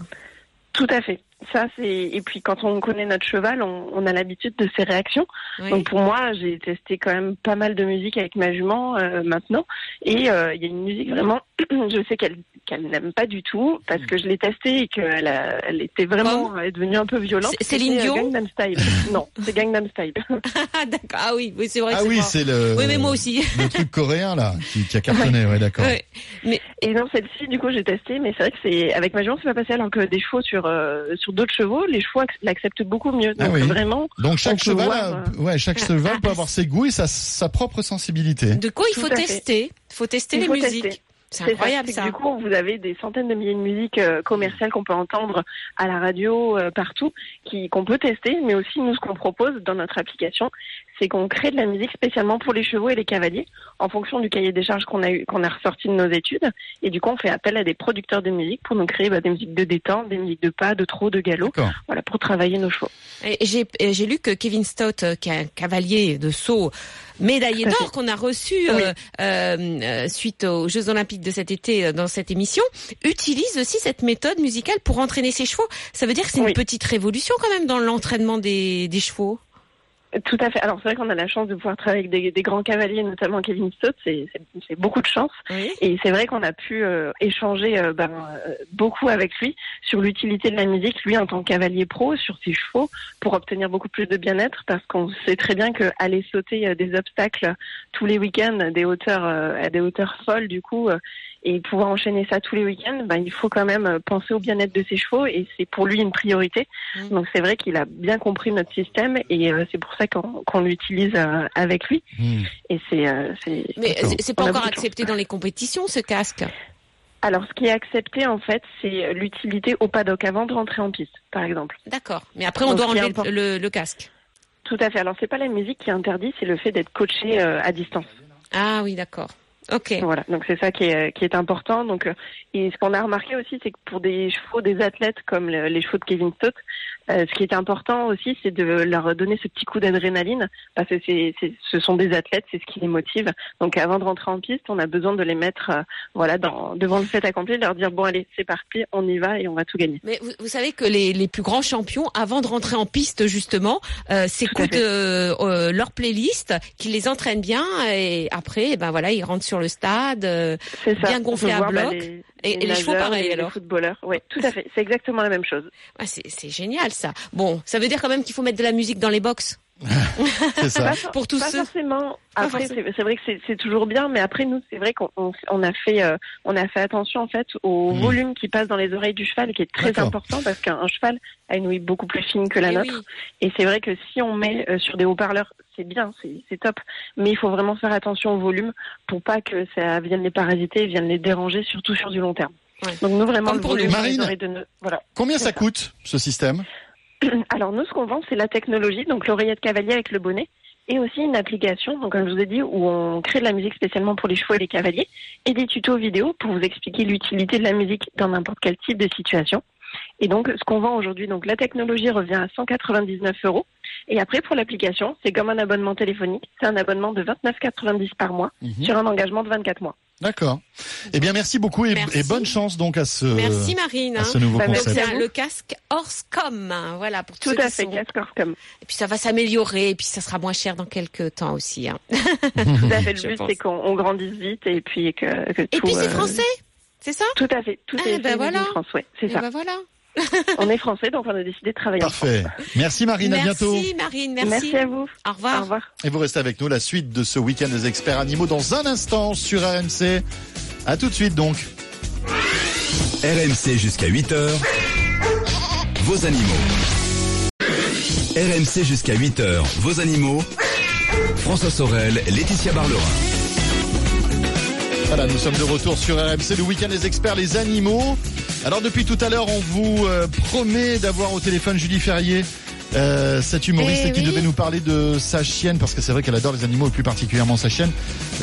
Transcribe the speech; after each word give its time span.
Tout 0.73 0.87
à 0.91 1.01
fait. 1.01 1.19
Ça, 1.53 1.67
c'est 1.77 1.87
et 1.87 2.21
puis 2.21 2.41
quand 2.41 2.63
on 2.63 2.79
connaît 2.81 3.05
notre 3.05 3.25
cheval, 3.25 3.63
on, 3.63 3.87
on 3.93 4.05
a 4.05 4.11
l'habitude 4.13 4.55
de 4.57 4.69
ses 4.75 4.83
réactions. 4.83 5.25
Oui. 5.59 5.69
Donc 5.69 5.85
pour 5.89 5.99
moi, 6.01 6.33
j'ai 6.33 6.59
testé 6.59 6.97
quand 6.97 7.13
même 7.13 7.35
pas 7.37 7.55
mal 7.55 7.75
de 7.75 7.85
musique 7.85 8.17
avec 8.17 8.35
ma 8.35 8.51
jument 8.53 8.97
euh, 8.97 9.23
maintenant, 9.23 9.65
et 10.03 10.29
euh, 10.29 10.53
il 10.53 10.61
y 10.61 10.65
a 10.65 10.67
une 10.67 10.83
musique 10.83 11.09
vraiment, 11.09 11.39
je 11.71 12.03
sais 12.09 12.17
qu'elle 12.17 12.37
qu'elle 12.65 12.83
n'aime 12.87 13.13
pas 13.13 13.25
du 13.25 13.41
tout 13.41 13.79
parce 13.87 14.05
que 14.05 14.17
je 14.17 14.27
l'ai 14.27 14.37
testée 14.37 14.81
et 14.83 14.87
qu'elle 14.87 15.27
a- 15.27 15.59
elle 15.65 15.81
était 15.81 16.05
vraiment 16.05 16.55
elle 16.57 16.67
est 16.67 16.71
devenue 16.71 16.97
un 16.97 17.05
peu 17.05 17.17
violente. 17.17 17.55
C'est- 17.61 17.63
Céline 17.77 17.97
euh, 17.97 18.01
Dion 18.01 18.15
Gangnam 18.15 18.47
Style. 18.47 18.77
non, 19.13 19.27
c'est 19.41 19.55
Gangnam 19.55 19.87
Style. 19.89 20.13
Ah, 20.73 20.85
d'accord. 20.85 21.19
Ah 21.21 21.31
oui, 21.35 21.53
oui 21.57 21.67
c'est 21.67 21.79
vrai. 21.79 21.93
Ah 21.95 22.03
que 22.03 22.07
oui, 22.07 22.19
c'est 22.21 22.43
le. 22.43 22.75
Oui, 22.77 22.85
mais 22.87 22.97
moi 22.97 23.11
aussi. 23.11 23.43
Le 23.57 23.67
truc 23.69 23.89
coréen 23.91 24.35
là, 24.35 24.53
qui, 24.71 24.83
qui 24.85 24.97
a 24.97 25.01
cartonné, 25.01 25.45
ouais, 25.45 25.57
d'accord. 25.59 25.85
Ouais. 25.85 26.03
Mais 26.43 26.61
Et 26.81 26.93
non, 26.93 27.05
celle-ci, 27.13 27.47
du 27.47 27.59
coup, 27.59 27.69
j'ai 27.71 27.83
testé, 27.83 28.19
mais 28.19 28.33
c'est 28.37 28.43
vrai 28.43 28.51
que 28.51 28.57
c'est 28.63 28.93
avec 28.93 29.13
ma 29.13 29.23
jument, 29.23 29.35
c'est 29.37 29.49
pas 29.51 29.53
passé 29.53 29.73
alors 29.73 29.89
que 29.89 29.99
des 30.01 30.19
chevaux 30.19 30.41
sur 30.41 30.65
euh, 30.65 31.15
sur 31.15 31.28
d'autres 31.33 31.53
chevaux, 31.53 31.85
les 31.85 32.01
chevaux 32.01 32.21
ac- 32.21 32.37
l'acceptent 32.41 32.83
beaucoup 32.83 33.11
mieux. 33.11 33.33
Ah 33.39 33.45
Donc 33.45 33.55
oui. 33.55 33.61
vraiment, 33.63 34.07
Donc 34.17 34.37
chaque 34.37 34.63
cheval, 34.63 34.85
voir, 34.85 35.23
a- 35.37 35.41
ouais, 35.41 35.57
chaque 35.57 35.79
cheval 35.79 36.13
ah, 36.15 36.19
peut 36.21 36.29
avoir 36.29 36.49
ses 36.49 36.65
goûts 36.65 36.85
et 36.85 36.91
sa, 36.91 37.07
sa 37.07 37.49
propre 37.49 37.81
sensibilité. 37.81 38.55
de 38.55 38.69
quoi 38.69 38.85
il 38.95 38.99
faut 38.99 39.09
tester? 39.09 39.71
Il 39.91 39.95
faut 39.95 40.07
tester 40.07 40.37
Il 40.37 40.41
les 40.41 40.45
faut 40.47 40.53
musiques. 40.53 40.83
tester. 40.83 41.01
C'est 41.31 41.43
incroyable 41.43 41.89
ça. 41.89 42.05
Du 42.05 42.11
coup, 42.11 42.39
vous 42.39 42.51
avez 42.53 42.79
des 42.79 42.97
centaines 42.99 43.27
de 43.27 43.35
milliers 43.35 43.53
de 43.53 43.59
musiques 43.59 43.99
euh, 43.99 44.23
commerciales 44.23 44.71
qu'on 44.71 44.83
peut 44.83 44.95
entendre 44.95 45.43
à 45.77 45.85
la 45.85 45.99
radio 45.99 46.57
euh, 46.57 46.71
partout, 46.71 47.13
qui 47.45 47.69
qu'on 47.69 47.85
peut 47.85 47.99
tester, 47.99 48.39
mais 48.43 48.55
aussi 48.55 48.79
nous 48.79 48.95
ce 48.95 48.99
qu'on 48.99 49.13
propose 49.13 49.61
dans 49.61 49.75
notre 49.75 49.99
application, 49.99 50.49
c'est 50.99 51.07
qu'on 51.07 51.27
crée 51.27 51.51
de 51.51 51.55
la 51.55 51.65
musique 51.65 51.91
spécialement 51.91 52.37
pour 52.39 52.53
les 52.53 52.63
chevaux 52.63 52.89
et 52.89 52.95
les 52.95 53.05
cavaliers, 53.05 53.45
en 53.79 53.89
fonction 53.89 54.19
du 54.19 54.29
cahier 54.29 54.51
des 54.51 54.63
charges 54.63 54.85
qu'on 54.85 55.01
a 55.03 55.09
eu, 55.09 55.25
qu'on 55.25 55.43
a 55.43 55.49
ressorti 55.49 55.87
de 55.87 55.93
nos 55.93 56.09
études, 56.11 56.49
et 56.81 56.89
du 56.89 56.99
coup 57.01 57.09
on 57.09 57.17
fait 57.17 57.29
appel 57.29 57.57
à 57.57 57.63
des 57.63 57.73
producteurs 57.73 58.21
de 58.21 58.29
musique 58.29 58.61
pour 58.63 58.75
nous 58.75 58.85
créer 58.85 59.09
bah, 59.09 59.21
des 59.21 59.29
musiques 59.29 59.53
de 59.53 59.63
détente, 59.63 60.09
des 60.09 60.17
musiques 60.17 60.41
de 60.41 60.49
pas, 60.49 60.75
de 60.75 60.85
trot, 60.85 61.09
de 61.09 61.21
galop, 61.21 61.51
voilà 61.87 62.01
pour 62.01 62.19
travailler 62.19 62.57
nos 62.57 62.69
chevaux. 62.69 62.89
Et 63.23 63.37
J'ai 63.41 63.65
et 63.79 63.93
j'ai 63.93 64.05
lu 64.05 64.19
que 64.19 64.31
Kevin 64.31 64.63
Stott, 64.63 65.03
euh, 65.03 65.15
qui 65.15 65.29
est 65.29 65.37
un 65.37 65.45
cavalier 65.45 66.17
de 66.17 66.29
saut 66.29 66.71
médaillé 67.19 67.65
d'or 67.65 67.91
qu'on 67.91 68.07
a 68.07 68.15
reçu 68.15 68.55
euh, 68.69 68.93
euh, 69.19 69.57
euh, 69.59 70.07
suite 70.07 70.43
aux 70.43 70.67
Jeux 70.69 70.89
Olympiques 70.89 71.21
de 71.21 71.31
cet 71.31 71.51
été 71.51 71.91
dans 71.93 72.07
cette 72.07 72.31
émission, 72.31 72.63
utilise 73.03 73.57
aussi 73.57 73.77
cette 73.79 74.01
méthode 74.03 74.39
musicale 74.39 74.77
pour 74.83 74.99
entraîner 74.99 75.31
ses 75.31 75.45
chevaux. 75.45 75.67
Ça 75.93 76.05
veut 76.05 76.13
dire 76.13 76.23
que 76.25 76.31
c'est 76.31 76.39
une 76.39 76.45
Oui. 76.45 76.53
petite 76.53 76.83
révolution 76.83 77.35
quand 77.39 77.49
même 77.49 77.65
dans 77.65 77.79
l'entraînement 77.79 78.37
des, 78.37 78.87
des 78.87 78.99
chevaux? 78.99 79.39
Tout 80.25 80.37
à 80.39 80.49
fait. 80.49 80.59
Alors 80.61 80.77
c'est 80.77 80.89
vrai 80.89 80.95
qu'on 80.95 81.09
a 81.09 81.15
la 81.15 81.27
chance 81.27 81.47
de 81.47 81.55
pouvoir 81.55 81.77
travailler 81.77 82.07
avec 82.07 82.09
des, 82.09 82.31
des 82.31 82.41
grands 82.41 82.63
cavaliers, 82.63 83.03
notamment 83.03 83.41
Kevin 83.41 83.71
Stott, 83.73 83.95
c'est 84.03 84.27
beaucoup 84.77 85.01
de 85.01 85.07
chance. 85.07 85.31
Oui. 85.51 85.71
Et 85.81 85.97
c'est 86.01 86.09
vrai 86.09 86.25
qu'on 86.25 86.41
a 86.41 86.51
pu 86.51 86.83
euh, 86.83 87.11
échanger 87.21 87.77
euh, 87.77 87.93
ben, 87.93 88.09
euh, 88.47 88.55
beaucoup 88.73 89.07
avec 89.07 89.35
lui 89.35 89.55
sur 89.83 90.01
l'utilité 90.01 90.49
de 90.49 90.55
la 90.55 90.65
musique, 90.65 91.03
lui 91.03 91.15
en 91.15 91.27
tant 91.27 91.43
que 91.43 91.49
cavalier 91.49 91.85
pro, 91.85 92.15
sur 92.15 92.39
ses 92.43 92.53
chevaux, 92.53 92.89
pour 93.19 93.33
obtenir 93.33 93.69
beaucoup 93.69 93.89
plus 93.89 94.07
de 94.07 94.17
bien-être, 94.17 94.63
parce 94.65 94.83
qu'on 94.87 95.09
sait 95.25 95.35
très 95.35 95.53
bien 95.53 95.73
que 95.73 95.91
aller 95.99 96.25
sauter 96.31 96.73
des 96.73 96.95
obstacles 96.95 97.53
tous 97.91 98.05
les 98.05 98.17
week-ends, 98.17 98.71
des 98.71 98.85
hauteurs 98.85 99.25
euh, 99.25 99.61
à 99.61 99.69
des 99.69 99.79
hauteurs 99.79 100.15
folles, 100.25 100.47
du 100.47 100.61
coup, 100.61 100.89
euh, 100.89 100.97
et 101.43 101.59
pouvoir 101.61 101.89
enchaîner 101.89 102.27
ça 102.29 102.39
tous 102.39 102.55
les 102.55 102.65
week-ends, 102.65 103.03
ben, 103.05 103.23
il 103.23 103.31
faut 103.31 103.49
quand 103.49 103.65
même 103.65 103.85
euh, 103.85 103.99
penser 103.99 104.33
au 104.33 104.39
bien-être 104.39 104.73
de 104.73 104.83
ses 104.87 104.97
chevaux, 104.97 105.25
et 105.25 105.47
c'est 105.57 105.65
pour 105.65 105.87
lui 105.87 105.99
une 106.01 106.11
priorité. 106.11 106.67
Mm. 106.95 107.09
Donc 107.09 107.27
c'est 107.33 107.41
vrai 107.41 107.55
qu'il 107.55 107.75
a 107.77 107.85
bien 107.85 108.17
compris 108.17 108.51
notre 108.51 108.73
système, 108.73 109.17
et 109.29 109.51
euh, 109.51 109.65
c'est 109.71 109.77
pour 109.77 109.93
ça 109.95 110.07
qu'on 110.07 110.59
l'utilise 110.61 111.13
euh, 111.15 111.47
avec 111.55 111.87
lui. 111.89 112.03
Hmm. 112.17 112.43
Et 112.69 112.79
c'est 112.89 113.07
euh, 113.07 113.33
c'est 113.43 113.65
Mais 113.77 113.93
D'accord. 113.95 114.13
c'est- 114.19 114.33
pas 114.33 114.43
encore 114.45 114.67
accepté 114.67 115.05
dans 115.05 115.15
les 115.15 115.25
compétitions 115.25 115.87
ce 115.87 115.99
casque? 115.99 116.43
Alors, 117.21 117.43
ce 117.47 117.53
qui 117.53 117.65
est 117.65 117.71
accepté, 117.71 118.25
en 118.27 118.39
fait, 118.39 118.63
c'est 118.81 119.13
l'utilité 119.13 119.75
au 119.81 119.89
paddock 119.89 120.23
avant 120.23 120.45
de 120.45 120.53
rentrer 120.53 120.81
en 120.81 120.89
piste, 120.89 121.13
par 121.31 121.43
exemple. 121.43 121.77
D'accord. 121.87 122.23
Mais 122.35 122.45
après 122.45 122.63
on 122.63 122.69
Donc, 122.69 122.77
doit 122.77 122.87
enlever 122.87 123.11
le, 123.29 123.57
le 123.57 123.69
casque. 123.69 124.09
Tout 124.63 124.77
à 124.79 124.89
fait. 124.89 124.99
Alors, 124.99 125.15
c'est 125.19 125.27
pas 125.27 125.37
la 125.37 125.47
musique 125.49 125.79
qui 125.79 125.89
est 125.89 125.93
interdite, 125.93 126.33
c'est 126.39 126.45
le 126.45 126.55
fait 126.55 126.71
d'être 126.71 126.91
coaché 126.93 127.41
euh, 127.41 127.59
à 127.61 127.71
distance. 127.71 128.05
Ah 128.53 128.81
oui, 128.83 128.95
d'accord. 128.95 129.29
Ok. 129.71 129.93
Voilà. 130.01 130.23
Donc, 130.29 130.43
c'est 130.47 130.59
ça 130.59 130.71
qui 130.71 130.85
est, 130.85 131.11
qui 131.11 131.25
est 131.25 131.35
important. 131.35 131.85
Donc, 131.85 132.07
euh, 132.07 132.13
et 132.53 132.71
ce 132.71 132.77
qu'on 132.77 132.93
a 132.93 133.01
remarqué 133.01 133.35
aussi, 133.35 133.59
c'est 133.61 133.71
que 133.71 133.79
pour 133.85 133.99
des 134.01 134.29
chevaux, 134.29 134.61
des 134.61 134.81
athlètes 134.81 135.17
comme 135.25 135.49
le- 135.49 135.67
les 135.67 135.81
chevaux 135.81 135.97
de 135.97 136.05
Kevin 136.05 136.31
Stott, 136.33 136.55
euh, 137.09 137.25
ce 137.29 137.35
qui 137.35 137.43
est 137.43 137.53
important 137.53 138.07
aussi, 138.07 138.37
c'est 138.43 138.51
de 138.51 138.63
leur 138.63 139.15
donner 139.15 139.39
ce 139.41 139.47
petit 139.47 139.65
coup 139.65 139.79
d'adrénaline, 139.79 140.47
parce 140.75 140.87
que 140.89 140.95
c'est, 141.05 141.33
c'est, 141.39 141.53
ce 141.71 141.79
sont 141.79 141.95
des 141.95 142.11
athlètes, 142.15 142.45
c'est 142.51 142.59
ce 142.59 142.65
qui 142.71 142.79
les 142.79 142.87
motive. 142.87 143.31
Donc, 143.59 143.77
avant 143.77 143.99
de 143.99 144.03
rentrer 144.03 144.31
en 144.31 144.39
piste, 144.39 144.63
on 144.69 144.79
a 144.79 144.87
besoin 144.87 145.15
de 145.15 145.23
les 145.23 145.35
mettre, 145.35 145.69
euh, 145.71 145.81
voilà, 146.13 146.37
dans, 146.37 146.75
devant 146.75 146.99
le 146.99 147.05
fait 147.05 147.23
accompli, 147.25 147.57
de 147.57 147.61
leur 147.61 147.75
dire 147.75 147.91
bon, 147.91 148.03
allez, 148.03 148.27
c'est 148.35 148.43
parti, 148.43 148.83
on 148.91 149.07
y 149.07 149.17
va 149.19 149.39
et 149.39 149.47
on 149.47 149.53
va 149.53 149.65
tout 149.65 149.77
gagner. 149.77 149.99
Mais 150.03 150.19
vous, 150.21 150.31
vous 150.39 150.47
savez 150.47 150.71
que 150.71 150.85
les, 150.85 151.13
les 151.13 151.27
plus 151.27 151.41
grands 151.43 151.61
champions, 151.61 152.05
avant 152.13 152.41
de 152.41 152.47
rentrer 152.47 152.75
en 152.75 152.85
piste 152.85 153.27
justement, 153.27 153.79
euh, 154.11 154.27
s'écoutent 154.27 154.75
euh, 154.75 155.71
leur 155.71 155.91
playlist, 155.91 156.53
qu'ils 156.77 156.91
les 156.91 157.07
entraînent 157.07 157.41
bien, 157.41 157.65
et 157.91 158.27
après, 158.31 158.71
eh 158.73 158.77
ben 158.77 158.91
voilà, 158.91 159.11
ils 159.11 159.23
rentrent 159.23 159.43
sur 159.45 159.59
le 159.59 159.67
stade. 159.67 160.21
C'est 160.83 160.95
ça. 160.99 161.07
Bien 161.07 161.15
On 161.15 161.17
peut 161.19 161.23
gonflé 161.23 161.51
à 161.51 161.57
voir, 161.57 161.71
bah, 161.71 161.81
bloc. 161.89 161.93
les- 161.93 162.23
Et- 162.41 162.63
et 162.63 162.67
les 162.67 162.75
chevaux, 162.75 162.93
pareil, 162.93 163.23
les- 163.23 163.33
alors 163.33 163.47
Les 163.47 163.51
footballeurs. 163.51 163.97
Oui, 164.01 164.17
tout 164.29 164.39
à 164.43 164.51
fait. 164.51 164.65
C'est 164.73 164.79
exactement 164.79 165.21
la 165.21 165.27
même 165.29 165.43
chose. 165.43 165.69
ah, 165.97 166.05
c'est 166.05 166.21
c'est 166.27 166.47
génial 166.49 166.91
ça. 166.99 167.13
Bon, 167.33 167.61
ça 167.65 167.79
veut 167.79 167.87
dire 167.87 168.01
quand 168.01 168.09
même 168.09 168.23
qu'il 168.23 168.35
faut 168.35 168.41
mettre 168.43 168.57
de 168.57 168.63
la 168.63 168.71
musique 168.71 168.99
dans 168.99 169.09
les 169.09 169.19
box 169.19 169.57
ça. 170.67 170.91
Pour 171.13 171.25
tous 171.25 171.39
pas 171.39 171.49
ceux. 171.51 171.59
forcément. 171.63 172.17
Pas 172.35 172.41
Après, 172.43 172.59
forcément. 172.67 172.91
c'est 172.95 173.01
vrai 173.01 173.15
que 173.15 173.21
c'est- 173.47 173.55
toujours 173.55 173.85
bien, 173.85 174.09
mais 174.09 174.19
après 174.19 174.43
nous, 174.45 174.61
c'est 174.69 174.77
vrai 174.77 174.93
qu'on 174.93 175.09
on, 175.15 175.31
on 175.49 175.63
a 175.63 175.71
fait, 175.71 176.03
euh, 176.03 176.17
on 176.43 176.55
a 176.57 176.67
fait 176.67 176.81
attention 176.81 177.21
en 177.21 177.27
fait 177.27 177.47
au 177.63 177.93
Mhm. 177.93 178.01
volume 178.01 178.33
qui 178.33 178.49
passe 178.49 178.67
dans 178.67 178.75
les 178.75 178.93
oreilles 178.93 179.13
du 179.13 179.25
cheval, 179.25 179.53
qui 179.53 179.61
est 179.61 179.71
très 179.71 179.97
important 179.99 180.41
parce 180.43 180.59
qu'un 180.59 180.77
un 180.79 180.87
cheval 180.87 181.17
a 181.47 181.55
une 181.55 181.67
ouïe 181.67 181.79
beaucoup 181.79 182.07
plus 182.07 182.23
fine 182.23 182.49
que 182.49 182.59
la 182.59 182.71
Eh 182.71 182.75
nôtre. 182.75 182.93
oui. 182.93 183.47
Et 183.47 183.51
c'est 183.57 183.63
vrai 183.65 183.79
que 183.79 183.91
si 184.11 184.21
on 184.21 184.33
met 184.35 184.65
euh, 184.69 184.79
sur 184.79 184.97
des 184.97 185.05
haut-parleurs, 185.05 185.53
c'est 185.77 185.85
bien, 185.85 186.11
c'est 186.49 186.57
top, 186.59 186.75
mais 187.15 187.29
il 187.31 187.37
faut 187.37 187.49
vraiment 187.49 187.77
faire 187.77 187.93
attention 187.93 188.33
au 188.35 188.37
volume 188.39 188.73
pour 189.07 189.21
pas 189.21 189.39
que 189.39 189.65
ça 189.75 190.01
vienne 190.01 190.23
les 190.23 190.31
parasiter, 190.31 190.87
vienne 190.87 191.07
les 191.07 191.19
déranger, 191.19 191.63
surtout 191.63 191.95
sur 191.95 192.09
du 192.09 192.19
long 192.19 192.33
terme. 192.33 192.51
Ouais. 192.85 192.93
Donc 193.01 193.11
nous 193.11 193.25
vraiment 193.25 193.47
Comme 193.51 193.55
le 193.57 193.61
pour 193.61 193.75
le 193.75 193.83
volume 193.83 194.03
les 194.11 194.17
Marine. 194.17 194.37
de 194.37 194.47
nos- 194.47 194.65
voilà. 194.81 195.01
Combien 195.15 195.37
ça. 195.37 195.51
coûte 195.53 195.93
ce 196.03 196.17
système? 196.17 196.63
Alors 197.49 197.71
nous, 197.71 197.85
ce 197.85 197.91
qu'on 197.91 198.05
vend, 198.05 198.21
c'est 198.29 198.35
la 198.35 198.47
technologie, 198.47 199.05
donc 199.05 199.27
l'oreillette 199.27 199.59
cavalier 199.59 199.93
avec 199.93 200.11
le 200.11 200.19
bonnet, 200.19 200.47
et 200.87 200.99
aussi 200.99 201.21
une 201.21 201.35
application, 201.35 201.99
donc 201.99 202.13
comme 202.13 202.27
je 202.27 202.33
vous 202.33 202.39
ai 202.39 202.45
dit, 202.45 202.61
où 202.61 202.87
on 202.87 203.21
crée 203.21 203.39
de 203.39 203.45
la 203.45 203.53
musique 203.53 203.75
spécialement 203.75 204.15
pour 204.15 204.27
les 204.27 204.35
chevaux 204.35 204.55
et 204.55 204.59
les 204.59 204.67
cavaliers, 204.67 205.07
et 205.45 205.53
des 205.53 205.67
tutos 205.67 205.97
vidéo 205.97 206.33
pour 206.39 206.51
vous 206.51 206.59
expliquer 206.61 207.03
l'utilité 207.03 207.59
de 207.59 207.63
la 207.63 207.73
musique 207.73 208.09
dans 208.15 208.29
n'importe 208.29 208.59
quel 208.61 208.75
type 208.77 208.97
de 208.97 209.07
situation. 209.15 209.61
Et 210.19 210.27
donc, 210.27 210.47
ce 210.49 210.63
qu'on 210.65 210.79
vend 210.79 210.95
aujourd'hui, 210.95 211.27
donc 211.27 211.45
la 211.45 211.55
technologie 211.55 212.09
revient 212.11 212.35
à 212.35 212.47
199 212.55 213.35
euros. 213.43 213.65
Et 214.07 214.19
après, 214.19 214.41
pour 214.41 214.55
l'application, 214.55 215.15
c'est 215.23 215.31
comme 215.31 215.49
un 215.49 215.57
abonnement 215.57 215.95
téléphonique. 215.95 216.49
C'est 216.59 216.67
un 216.67 216.75
abonnement 216.75 217.11
de 217.13 217.23
29,90 217.23 218.13
par 218.15 218.33
mois 218.33 218.51
Mhm. 218.61 218.83
sur 218.83 218.97
un 218.97 219.05
engagement 219.05 219.43
de 219.43 219.49
24 219.49 219.81
mois. 219.81 219.95
D'accord. 220.21 220.59
Eh 221.13 221.19
bien, 221.21 221.31
merci 221.31 221.59
beaucoup 221.59 221.85
et, 221.85 221.93
Merci. 221.93 222.19
et 222.19 222.23
bonne 222.23 222.45
chance 222.45 222.75
donc 222.75 222.97
à 222.97 223.05
ce, 223.05 223.25
Merci 223.25 223.73
Marine. 223.75 224.17
à 224.17 224.21
hein. 224.21 224.23
ce 224.25 224.37
nouveau 224.37 224.57
Bah, 224.57 224.67
merci 224.67 224.85
concept. 224.87 225.07
à 225.09 225.13
le 225.13 225.27
casque 225.29 225.75
Horsecom, 225.89 226.71
hein, 226.73 226.95
voilà 226.97 227.23
pour 227.23 227.39
Tout 227.39 227.51
ceux 227.51 227.59
à 227.61 227.69
fait, 227.69 227.83
sont- 227.83 227.91
Cascor 227.91 228.27
comme. 228.35 228.51
Et 228.81 228.85
puis 228.85 228.95
ça 228.97 229.07
va 229.07 229.17
s'améliorer, 229.17 229.91
et 229.91 229.95
puis 229.95 230.05
ça 230.05 230.19
sera 230.19 230.37
moins 230.37 230.51
cher 230.51 230.75
dans 230.75 230.85
quelques 230.85 231.35
temps 231.35 231.53
aussi. 231.53 231.87
Hein. 231.87 231.99
Tout 232.11 232.89
à 232.91 233.01
fait. 233.01 233.13
Le 233.13 233.29
but, 233.29 233.39
c'est 233.47 233.55
qu'on 233.55 233.69
on 233.69 233.95
grandisse 233.95 234.33
vite 234.33 234.67
et 234.67 234.81
puis 234.81 235.13
que, 235.13 235.53
que 235.53 235.61
Et 235.61 235.67
tout, 235.67 235.85
puis 235.87 235.93
c'est 235.95 236.07
euh, 236.07 236.09
français, 236.09 236.43
c'est 236.99 237.13
ça? 237.13 237.23
Tout 237.37 237.47
à 237.51 237.61
fait. 237.63 237.79
Tout 237.87 237.95
Ah, 238.03 238.09
est 238.09 238.19
ben 238.19 238.31
fait 238.31 238.35
voilà. 238.35 238.61
en 238.61 238.65
France, 238.65 238.93
ouais. 238.93 239.05
C'est 239.21 239.27
Et 239.27 239.29
ça. 239.29 239.39
ben 239.39 239.49
voilà. 239.51 239.77
On 240.57 240.69
est 240.69 240.77
français, 240.77 241.09
donc 241.11 241.25
on 241.25 241.35
a 241.35 241.43
décidé 241.43 241.71
de 241.71 241.75
travailler 241.75 242.01
Parfait. 242.01 242.43
Merci 242.75 243.05
Marine, 243.05 243.33
à 243.33 243.43
bientôt. 243.43 243.73
Merci 243.73 243.95
Marine. 243.95 244.33
Merci 244.47 244.77
à 244.77 244.85
vous. 244.85 245.07
Au 245.27 245.33
revoir. 245.33 245.59
Au 245.59 245.61
revoir. 245.61 245.81
Et 246.03 246.09
vous 246.09 246.19
restez 246.19 246.39
avec 246.39 246.59
nous 246.61 246.67
la 246.67 246.79
suite 246.79 247.09
de 247.11 247.23
ce 247.23 247.39
week-end 247.39 247.69
des 247.69 247.87
experts 247.87 248.19
animaux 248.19 248.47
dans 248.47 248.73
un 248.73 248.85
instant 248.85 249.33
sur 249.33 249.61
RMC. 249.61 250.23
À 250.85 250.97
tout 250.97 251.09
de 251.09 251.13
suite 251.13 251.35
donc. 251.35 251.57
RMC 253.23 253.77
jusqu'à 253.77 254.07
8h. 254.07 254.49
Vos 256.03 256.25
animaux. 256.25 256.43
RMC 258.35 258.83
jusqu'à 258.83 259.13
8h. 259.13 259.61
Vos 259.79 259.99
animaux. 259.99 260.41
François 261.37 261.69
Sorel, 261.69 262.13
Laetitia 262.27 262.71
Barlerin. 262.71 263.28
Voilà, 265.09 265.25
nous 265.25 265.37
sommes 265.39 265.55
de 265.55 265.63
retour 265.63 265.97
sur 265.97 266.17
RMC, 266.17 266.55
le 266.57 266.63
week-end 266.63 266.87
des 266.87 267.05
experts, 267.05 267.35
les 267.35 267.57
animaux. 267.57 268.17
Alors 268.63 268.81
depuis 268.81 269.05
tout 269.05 269.17
à 269.21 269.29
l'heure, 269.29 269.47
on 269.49 269.59
vous 269.59 270.05
euh, 270.05 270.27
promet 270.27 270.99
d'avoir 270.99 271.33
au 271.33 271.39
téléphone 271.39 271.77
Julie 271.77 271.99
Ferrier. 271.99 272.45
Euh, 272.95 273.39
cet 273.43 273.67
humoriste 273.67 274.01
Eh 274.07 274.11
qui 274.11 274.21
oui. 274.21 274.25
devait 274.25 274.41
nous 274.41 274.51
parler 274.51 274.79
de 274.79 275.17
sa 275.19 275.43
chienne, 275.43 275.77
parce 275.77 275.93
que 275.93 276.01
c'est 276.01 276.11
vrai 276.11 276.23
qu'elle 276.23 276.33
adore 276.35 276.53
les 276.53 276.63
animaux 276.63 276.87
et 276.87 276.91
plus 276.91 277.03
particulièrement 277.03 277.55
sa 277.55 277.69
chienne. 277.69 277.91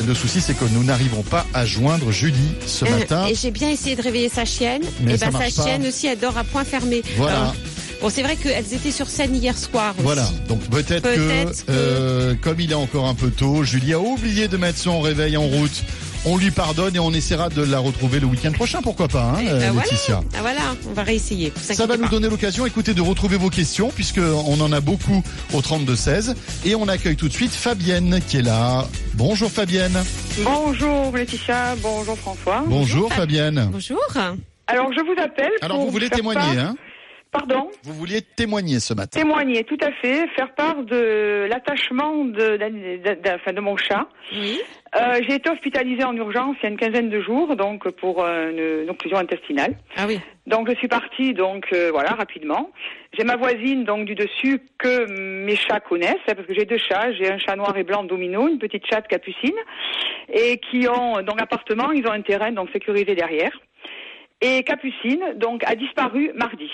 Le 0.05 0.13
souci, 0.13 0.39
c'est 0.39 0.53
que 0.57 0.63
nous 0.73 0.85
n'arrivons 0.85 1.21
pas 1.21 1.45
à 1.53 1.65
joindre 1.65 2.11
Julie 2.11 2.53
ce 2.65 2.85
Euh, 2.85 2.89
matin. 2.99 3.25
Et 3.27 3.35
j'ai 3.35 3.51
bien 3.51 3.69
essayé 3.69 3.97
de 3.97 4.01
réveiller 4.01 4.29
sa 4.29 4.45
chienne. 4.45 4.83
Mais 5.01 5.15
et 5.15 5.17
ça 5.17 5.31
ben 5.31 5.39
sa 5.49 5.63
pas. 5.63 5.67
chienne 5.69 5.85
aussi, 5.85 6.07
elle 6.07 6.19
dort 6.19 6.37
à 6.37 6.45
point 6.45 6.63
fermé. 6.63 7.01
Voilà. 7.17 7.53
Bon, 8.01 8.09
c'est 8.09 8.21
vrai 8.23 8.37
qu'elles 8.37 8.73
étaient 8.73 8.91
sur 8.91 9.09
scène 9.09 9.35
hier 9.35 9.57
soir 9.57 9.93
aussi. 9.97 10.03
Voilà, 10.03 10.29
donc 10.47 10.61
peut-être 10.69 11.01
que, 11.03 11.43
que- 11.45 11.51
euh, 11.69 12.33
comme 12.41 12.59
il 12.61 12.71
est 12.71 12.75
encore 12.75 13.07
un 13.07 13.15
peu 13.15 13.31
tôt, 13.31 13.63
Julie 13.65 13.93
a 13.93 13.99
oublié 13.99 14.47
de 14.47 14.55
mettre 14.55 14.77
son 14.77 15.01
réveil 15.01 15.35
en 15.35 15.45
route. 15.47 15.83
On 16.29 16.35
lui 16.35 16.51
pardonne 16.51 16.93
et 16.93 16.99
on 16.99 17.13
essaiera 17.13 17.47
de 17.47 17.61
la 17.63 17.79
retrouver 17.79 18.19
le 18.19 18.25
week-end 18.25 18.51
prochain, 18.51 18.81
pourquoi 18.81 19.07
pas, 19.07 19.23
hein, 19.23 19.37
Eh 19.41 19.47
euh, 19.49 19.59
ben 19.59 19.71
voilà. 19.71 19.89
Laetitia. 19.89 20.19
Ah 20.35 20.41
voilà, 20.41 20.59
on 20.89 20.91
va 20.93 21.03
réessayer. 21.03 21.53
Ça 21.55 21.85
va 21.85 21.95
nous 21.95 22.09
donner 22.09 22.27
l'occasion, 22.27 22.65
écoutez, 22.65 22.93
de 22.93 23.01
retrouver 23.01 23.37
vos 23.37 23.49
questions, 23.49 23.89
puisque 23.95 24.19
on 24.19 24.59
en 24.59 24.73
a 24.73 24.81
beaucoup 24.81 25.23
au 25.53 25.61
32-16. 25.61 26.35
Et 26.65 26.75
on 26.75 26.89
accueille 26.89 27.15
tout 27.15 27.29
de 27.29 27.33
suite 27.33 27.53
Fabienne 27.53 28.19
qui 28.27 28.37
est 28.37 28.41
là. 28.41 28.85
Bonjour 29.13 29.49
Fabienne. 29.49 29.97
Bonjour 30.43 31.15
Laetitia, 31.15 31.75
bonjour 31.81 32.17
François. 32.17 32.61
Bonjour 32.67 33.11
Fabienne. 33.13 33.69
Bonjour. 33.71 33.97
Alors 34.67 34.91
je 34.91 34.99
vous 35.01 35.21
appelle. 35.23 35.49
Alors 35.61 35.77
pour 35.77 35.85
vous 35.85 35.91
voulez 35.93 36.09
témoigner, 36.09 36.41
part- 36.57 36.65
hein 36.65 36.75
Pardon 37.37 37.69
Vous 37.83 37.93
vouliez 37.93 38.21
témoigner 38.21 38.79
ce 38.79 38.93
matin. 38.93 39.19
Témoigner, 39.19 39.63
tout 39.63 39.77
à 39.81 39.91
fait, 39.91 40.27
faire 40.35 40.53
part 40.55 40.83
de 40.83 41.45
l'attachement 41.49 42.25
de, 42.25 42.57
de, 42.57 43.13
de- 43.13 43.35
enfin, 43.35 43.53
de 43.53 43.61
mon 43.61 43.77
chat. 43.77 44.07
Oui. 44.33 44.59
Euh, 44.95 45.19
J'ai 45.27 45.35
été 45.35 45.49
hospitalisée 45.49 46.03
en 46.03 46.15
urgence 46.15 46.55
il 46.59 46.63
y 46.63 46.65
a 46.67 46.69
une 46.69 46.77
quinzaine 46.77 47.09
de 47.09 47.21
jours, 47.21 47.55
donc 47.55 47.89
pour 47.91 48.23
euh, 48.23 48.49
une, 48.51 48.83
une 48.83 48.89
occlusion 48.89 49.17
intestinale. 49.17 49.75
Ah 49.97 50.05
oui. 50.07 50.19
Donc 50.47 50.69
je 50.71 50.75
suis 50.77 50.87
partie, 50.87 51.33
donc 51.33 51.65
euh, 51.73 51.89
voilà, 51.91 52.11
rapidement. 52.11 52.71
J'ai 53.17 53.23
ma 53.23 53.35
voisine 53.35 53.83
donc 53.83 54.05
du 54.05 54.15
dessus 54.15 54.59
que 54.79 55.05
mes 55.45 55.55
chats 55.55 55.79
connaissent, 55.81 56.15
hein, 56.27 56.33
parce 56.35 56.47
que 56.47 56.53
j'ai 56.53 56.65
deux 56.65 56.77
chats. 56.77 57.11
J'ai 57.13 57.29
un 57.29 57.37
chat 57.37 57.55
noir 57.55 57.77
et 57.77 57.83
blanc 57.83 58.03
domino, 58.03 58.47
une 58.47 58.57
petite 58.59 58.85
chatte 58.87 59.07
capucine, 59.07 59.55
et 60.33 60.57
qui 60.57 60.87
ont 60.87 61.21
dans 61.21 61.35
l'appartement, 61.35 61.91
ils 61.91 62.07
ont 62.07 62.11
un 62.11 62.21
terrain 62.21 62.51
donc 62.51 62.69
sécurisé 62.71 63.13
derrière. 63.13 63.51
Et 64.39 64.63
Capucine 64.63 65.33
donc 65.37 65.63
a 65.65 65.73
disparu 65.75 66.31
mardi. 66.35 66.69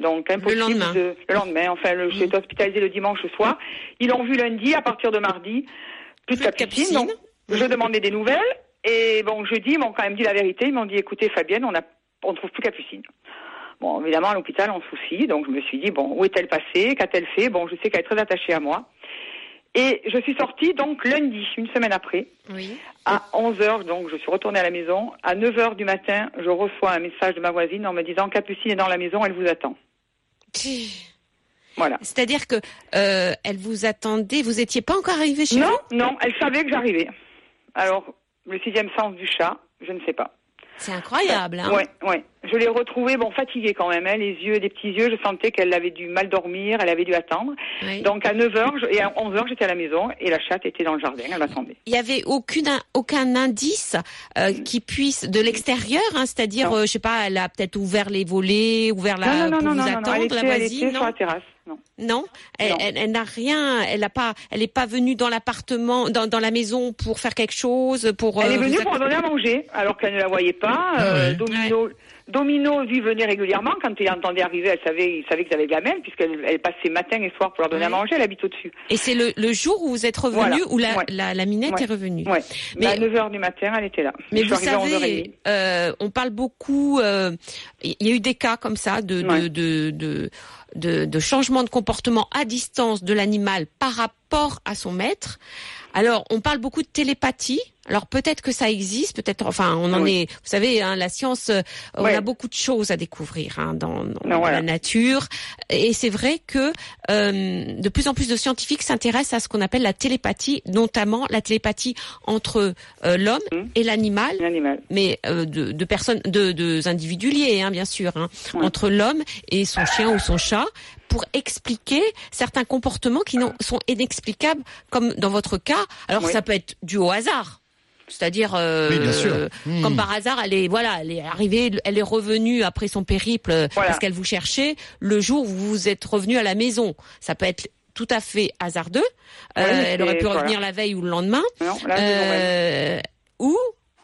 Donc 0.00 0.30
impossible 0.30 0.60
lendemain. 0.60 0.92
de- 0.94 1.16
le 1.28 1.34
lendemain. 1.34 1.70
Enfin, 1.70 1.94
le, 1.94 2.10
j'ai 2.10 2.24
été 2.24 2.36
hospitalisée 2.36 2.80
le 2.80 2.88
dimanche 2.88 3.24
soir. 3.36 3.58
Ils 4.00 4.08
l'ont 4.08 4.24
vu 4.24 4.34
lundi 4.34 4.74
à 4.74 4.82
partir 4.82 5.10
de 5.10 5.18
mardi. 5.18 5.66
Plus 6.26 6.36
de. 6.36 6.42
Donc, 6.94 7.10
je 7.48 7.64
demandais 7.64 8.00
des 8.00 8.10
nouvelles. 8.10 8.38
Et 8.84 9.22
bon, 9.24 9.44
jeudi, 9.44 9.70
ils 9.72 9.78
m'ont 9.78 9.92
quand 9.92 10.04
même 10.04 10.14
dit 10.14 10.22
la 10.22 10.32
vérité. 10.32 10.66
Ils 10.66 10.72
m'ont 10.74 10.84
dit, 10.86 10.94
écoutez, 10.96 11.28
Fabienne, 11.30 11.64
on 11.64 11.74
a, 11.74 11.80
on 12.24 12.34
trouve 12.34 12.50
plus 12.50 12.62
Capucine. 12.62 13.02
Bon, 13.80 14.00
évidemment, 14.02 14.28
à 14.28 14.34
l'hôpital, 14.34 14.70
on 14.70 14.80
soucie. 14.90 15.26
Donc, 15.26 15.46
je 15.46 15.50
me 15.50 15.60
suis 15.62 15.78
dit, 15.78 15.90
bon, 15.90 16.12
où 16.16 16.24
est-elle 16.24 16.48
passée? 16.48 16.94
Qu'a-t-elle 16.94 17.26
fait? 17.34 17.48
Bon, 17.48 17.66
je 17.68 17.74
sais 17.82 17.90
qu'elle 17.90 18.00
est 18.00 18.04
très 18.04 18.18
attachée 18.18 18.52
à 18.52 18.60
moi. 18.60 18.88
Et 19.74 20.00
je 20.06 20.18
suis 20.22 20.34
sortie, 20.34 20.74
donc, 20.74 21.04
lundi, 21.04 21.46
une 21.56 21.68
semaine 21.68 21.92
après, 21.92 22.26
Oui. 22.52 22.76
à 23.04 23.22
11 23.34 23.60
heures. 23.60 23.84
Donc, 23.84 24.08
je 24.10 24.16
suis 24.16 24.30
retournée 24.30 24.58
à 24.58 24.62
la 24.64 24.70
maison. 24.70 25.12
À 25.22 25.34
9 25.34 25.58
heures 25.58 25.74
du 25.76 25.84
matin, 25.84 26.30
je 26.38 26.48
reçois 26.50 26.92
un 26.92 26.98
message 27.00 27.34
de 27.34 27.40
ma 27.40 27.50
voisine 27.50 27.86
en 27.86 27.92
me 27.92 28.02
disant, 28.02 28.28
Capucine 28.28 28.72
est 28.72 28.76
dans 28.76 28.88
la 28.88 28.96
maison, 28.98 29.24
elle 29.24 29.32
vous 29.34 29.46
attend. 29.46 29.76
Voilà. 31.76 31.98
C'est-à-dire 32.02 32.46
que 32.46 32.56
euh, 32.94 33.32
elle 33.44 33.56
vous 33.56 33.86
attendait, 33.86 34.42
vous 34.42 34.60
étiez 34.60 34.82
pas 34.82 34.96
encore 34.96 35.14
arrivé 35.14 35.46
chez 35.46 35.60
Non, 35.60 35.70
vous? 35.90 35.96
non, 35.96 36.16
elle 36.20 36.34
savait 36.40 36.64
que 36.64 36.70
j'arrivais. 36.70 37.08
Alors, 37.74 38.04
le 38.46 38.58
sixième 38.60 38.90
sens 38.98 39.14
du 39.14 39.26
chat, 39.26 39.56
je 39.86 39.92
ne 39.92 40.00
sais 40.04 40.12
pas. 40.12 40.34
C'est 40.78 40.92
incroyable. 40.92 41.60
Hein 41.60 41.70
Ouais, 41.72 41.86
ouais. 42.08 42.24
Je 42.50 42.56
l'ai 42.56 42.68
retrouvée, 42.68 43.16
bon, 43.16 43.30
fatiguée 43.32 43.74
quand 43.74 43.88
même, 43.88 44.06
hein, 44.06 44.16
les 44.16 44.32
yeux, 44.34 44.58
des 44.60 44.68
petits 44.68 44.90
yeux. 44.92 45.10
Je 45.10 45.16
sentais 45.22 45.50
qu'elle 45.50 45.74
avait 45.74 45.90
dû 45.90 46.06
mal 46.06 46.28
dormir, 46.28 46.78
elle 46.80 46.88
avait 46.88 47.04
dû 47.04 47.12
attendre. 47.12 47.52
Oui. 47.82 48.00
Donc 48.02 48.24
à 48.24 48.32
9h 48.32 48.86
et 48.90 49.00
à 49.00 49.08
11h, 49.16 49.48
j'étais 49.48 49.64
à 49.64 49.68
la 49.68 49.74
maison 49.74 50.08
et 50.20 50.30
la 50.30 50.38
chatte 50.40 50.64
était 50.64 50.84
dans 50.84 50.94
le 50.94 51.00
jardin, 51.00 51.24
elle 51.30 51.38
m'attendait. 51.38 51.76
Il 51.86 51.92
y 51.92 51.96
avait 51.96 52.22
aucune 52.26 52.68
aucun 52.94 53.34
indice 53.36 53.96
euh, 54.38 54.52
qui 54.64 54.80
puisse 54.80 55.28
de 55.28 55.40
l'extérieur, 55.40 56.00
hein, 56.14 56.26
c'est-à-dire, 56.26 56.70
Non. 56.70 56.76
euh, 56.76 56.82
je 56.82 56.86
sais 56.92 56.98
pas, 57.00 57.26
elle 57.26 57.36
a 57.36 57.48
peut-être 57.48 57.76
ouvert 57.76 58.08
les 58.08 58.24
volets, 58.24 58.92
ouvert 58.92 59.18
la 59.18 59.26
non, 59.26 59.32
non, 59.50 59.58
pour 59.58 59.62
non, 59.64 59.70
vous 59.72 59.76
non, 59.78 59.84
non, 59.84 59.96
attendre, 59.98 60.16
elle 60.16 60.22
était, 60.24 60.34
la 60.36 60.40
elle 60.42 60.46
voisine, 60.60 60.78
était 60.88 60.90
sur 60.92 61.00
non 61.00 61.06
la 61.06 61.12
terrasse. 61.12 61.42
Non. 61.68 61.78
Non, 61.98 62.24
elle, 62.58 62.70
Non. 62.70 62.76
elle- 62.80 62.96
elle 62.96 63.10
n'a 63.12 63.24
rien, 63.24 63.82
elle 63.82 64.00
n'a 64.00 64.08
pas, 64.08 64.32
elle 64.50 64.60
n'est 64.60 64.66
pas 64.68 64.86
venue 64.86 65.14
dans 65.16 65.28
l'appartement, 65.28 66.08
dans, 66.08 66.26
dans 66.26 66.38
la 66.38 66.50
maison 66.50 66.92
pour 66.94 67.20
faire 67.20 67.34
quelque 67.34 67.52
chose, 67.54 68.12
pour. 68.16 68.42
Elle 68.42 68.52
euh, 68.52 68.54
est 68.54 68.58
venue 68.58 68.76
vous 68.78 68.82
pour 68.84 68.98
donner 68.98 69.16
à 69.16 69.20
manger, 69.20 69.66
alors 69.74 69.96
qu'elle 69.98 70.14
ne 70.14 70.18
la 70.20 70.28
voyait 70.28 70.52
pas. 70.54 70.78
Ah 70.96 71.02
Euh, 71.04 71.28
ouais. 71.30 71.34
Domino, 71.34 71.90
Domino, 72.28 72.82
lui, 72.82 73.00
venait 73.00 73.24
régulièrement. 73.24 73.72
Quand 73.82 73.94
il 73.98 74.10
entendait 74.10 74.42
arriver, 74.42 74.68
elle 74.68 74.80
savait, 74.84 75.18
il 75.20 75.24
savait 75.30 75.44
qu'ils 75.44 75.54
avaient 75.54 75.66
de 75.66 75.72
la 75.72 75.80
mêle, 75.80 76.00
puisqu'elle 76.02 76.44
elle 76.46 76.58
passait 76.58 76.90
matin 76.90 77.22
et 77.22 77.32
soir 77.36 77.52
pour 77.52 77.62
leur 77.62 77.70
donner 77.70 77.86
à 77.86 77.88
manger. 77.88 78.14
Elle 78.16 78.22
habite 78.22 78.44
au-dessus. 78.44 78.70
Et 78.90 78.96
c'est 78.96 79.14
le, 79.14 79.32
le 79.36 79.52
jour 79.52 79.82
où 79.82 79.88
vous 79.88 80.04
êtes 80.06 80.16
revenu, 80.16 80.38
Voilà. 80.40 80.56
où 80.70 80.78
la, 80.78 80.96
Ouais. 80.98 81.04
la, 81.08 81.34
la 81.34 81.46
minette 81.46 81.72
Ouais. 81.72 81.82
est 81.84 81.90
revenue. 81.90 82.24
Mais- 82.78 82.86
à 82.86 82.96
9h 82.96 83.30
du 83.30 83.38
matin, 83.38 83.72
elle 83.78 83.84
était 83.84 84.02
là. 84.02 84.12
Mais 84.32 84.42
vous 84.42 84.54
suis 84.56 84.68
arrivée 84.68 84.94
à 84.94 84.98
11h30. 84.98 85.00
savez, 85.00 85.34
euh, 85.48 85.92
on 86.00 86.10
parle 86.10 86.30
beaucoup. 86.30 87.00
euh, 87.00 87.32
Il 87.82 87.96
y 88.06 88.12
a 88.12 88.14
eu 88.14 88.20
des 88.20 88.34
cas 88.34 88.56
comme 88.56 88.76
ça 88.76 89.00
de 89.02 89.22
de, 89.22 89.26
Ouais. 89.28 89.48
de, 89.48 89.90
de, 89.90 90.30
de, 90.76 91.04
de 91.06 91.18
changement 91.18 91.62
de 91.64 91.70
comportement 91.70 92.28
à 92.38 92.44
distance 92.44 93.02
de 93.02 93.14
l'animal 93.14 93.66
par 93.78 93.92
rapport 93.92 94.60
à 94.64 94.74
son 94.74 94.92
maître. 94.92 95.38
Alors, 95.94 96.24
on 96.30 96.40
parle 96.40 96.58
beaucoup 96.58 96.82
de 96.82 96.86
télépathie. 96.88 97.60
Alors 97.88 98.06
peut-être 98.06 98.42
que 98.42 98.52
ça 98.52 98.70
existe, 98.70 99.16
peut-être. 99.16 99.46
Enfin, 99.46 99.76
on 99.76 99.92
en 99.92 100.02
Oui. 100.02 100.22
est. 100.22 100.30
Vous 100.30 100.36
savez, 100.44 100.82
hein, 100.82 100.94
la 100.96 101.08
science, 101.08 101.48
euh, 101.48 101.62
on 101.96 102.04
Ouais. 102.04 102.14
a 102.14 102.20
beaucoup 102.20 102.48
de 102.48 102.54
choses 102.54 102.90
à 102.90 102.96
découvrir 102.96 103.58
hein, 103.58 103.74
dans, 103.74 104.04
dans 104.04 104.28
Non, 104.28 104.38
voilà. 104.38 104.58
la 104.58 104.62
nature. 104.62 105.26
Et 105.70 105.92
c'est 105.92 106.10
vrai 106.10 106.40
que 106.46 106.72
euh, 107.10 107.64
de 107.80 107.88
plus 107.88 108.08
en 108.08 108.14
plus 108.14 108.28
de 108.28 108.36
scientifiques 108.36 108.82
s'intéressent 108.82 109.34
à 109.34 109.40
ce 109.40 109.48
qu'on 109.48 109.60
appelle 109.60 109.82
la 109.82 109.92
télépathie, 109.92 110.62
notamment 110.66 111.26
la 111.30 111.40
télépathie 111.40 111.94
entre 112.26 112.74
euh, 113.04 113.16
l'homme 113.16 113.38
Mhm. 113.52 113.70
et 113.74 113.82
l'animal 113.82 114.36
mais 114.90 115.18
euh, 115.26 115.44
de, 115.44 115.72
de 115.72 115.84
personnes, 115.84 116.20
de, 116.24 116.52
de 116.52 116.80
individus 116.86 117.30
liés, 117.30 117.62
hein, 117.62 117.70
bien 117.70 117.84
sûr, 117.84 118.12
hein, 118.16 118.28
Ouais. 118.54 118.64
entre 118.64 118.88
l'homme 118.88 119.22
et 119.50 119.64
son 119.64 119.84
chien 119.86 120.08
ou 120.10 120.18
son 120.18 120.36
chat, 120.38 120.66
pour 121.08 121.24
expliquer 121.32 122.02
certains 122.30 122.64
comportements 122.64 123.20
qui 123.20 123.38
sont 123.60 123.78
inexplicables, 123.88 124.62
comme 124.90 125.14
dans 125.14 125.30
votre 125.30 125.56
cas. 125.56 125.84
Alors 126.08 126.24
Oui. 126.24 126.32
ça 126.32 126.42
peut 126.42 126.52
être 126.52 126.76
dû 126.82 126.96
au 126.98 127.10
hasard. 127.10 127.60
C'est-à-dire, 128.08 128.54
euh, 128.54 128.88
Oui, 128.90 128.98
bien 128.98 129.12
sûr. 129.12 129.32
euh, 129.34 129.48
Hmm. 129.66 129.82
comme 129.82 129.96
par 129.96 130.10
hasard, 130.12 130.38
elle 130.44 130.54
est 130.54 130.68
voilà, 130.68 130.98
elle 131.00 131.10
est 131.12 131.20
arrivée, 131.22 131.70
elle 131.84 131.98
est 131.98 132.02
revenue 132.02 132.62
après 132.62 132.88
son 132.88 133.04
périple 133.04 133.50
euh, 133.50 133.68
Voilà. 133.74 133.88
parce 133.88 133.98
qu'elle 133.98 134.12
vous 134.12 134.24
cherchait 134.24 134.76
le 135.00 135.20
jour 135.20 135.42
où 135.44 135.46
vous 135.46 135.88
êtes 135.88 136.04
revenu 136.04 136.36
à 136.38 136.42
la 136.42 136.54
maison. 136.54 136.94
Ça 137.20 137.34
peut 137.34 137.46
être 137.46 137.68
tout 137.94 138.08
à 138.10 138.20
fait 138.20 138.52
hasardeux. 138.60 139.00
Ouais, 139.56 139.62
Euh, 139.64 139.82
elle 139.86 140.02
aurait 140.02 140.18
pu 140.18 140.24
voilà. 140.24 140.40
revenir 140.40 140.60
la 140.60 140.72
veille 140.72 140.94
ou 140.94 141.02
le 141.02 141.10
lendemain. 141.10 141.42
Non, 141.60 141.76
là. 141.86 141.96
Euh, 141.98 143.00
ou 143.38 143.56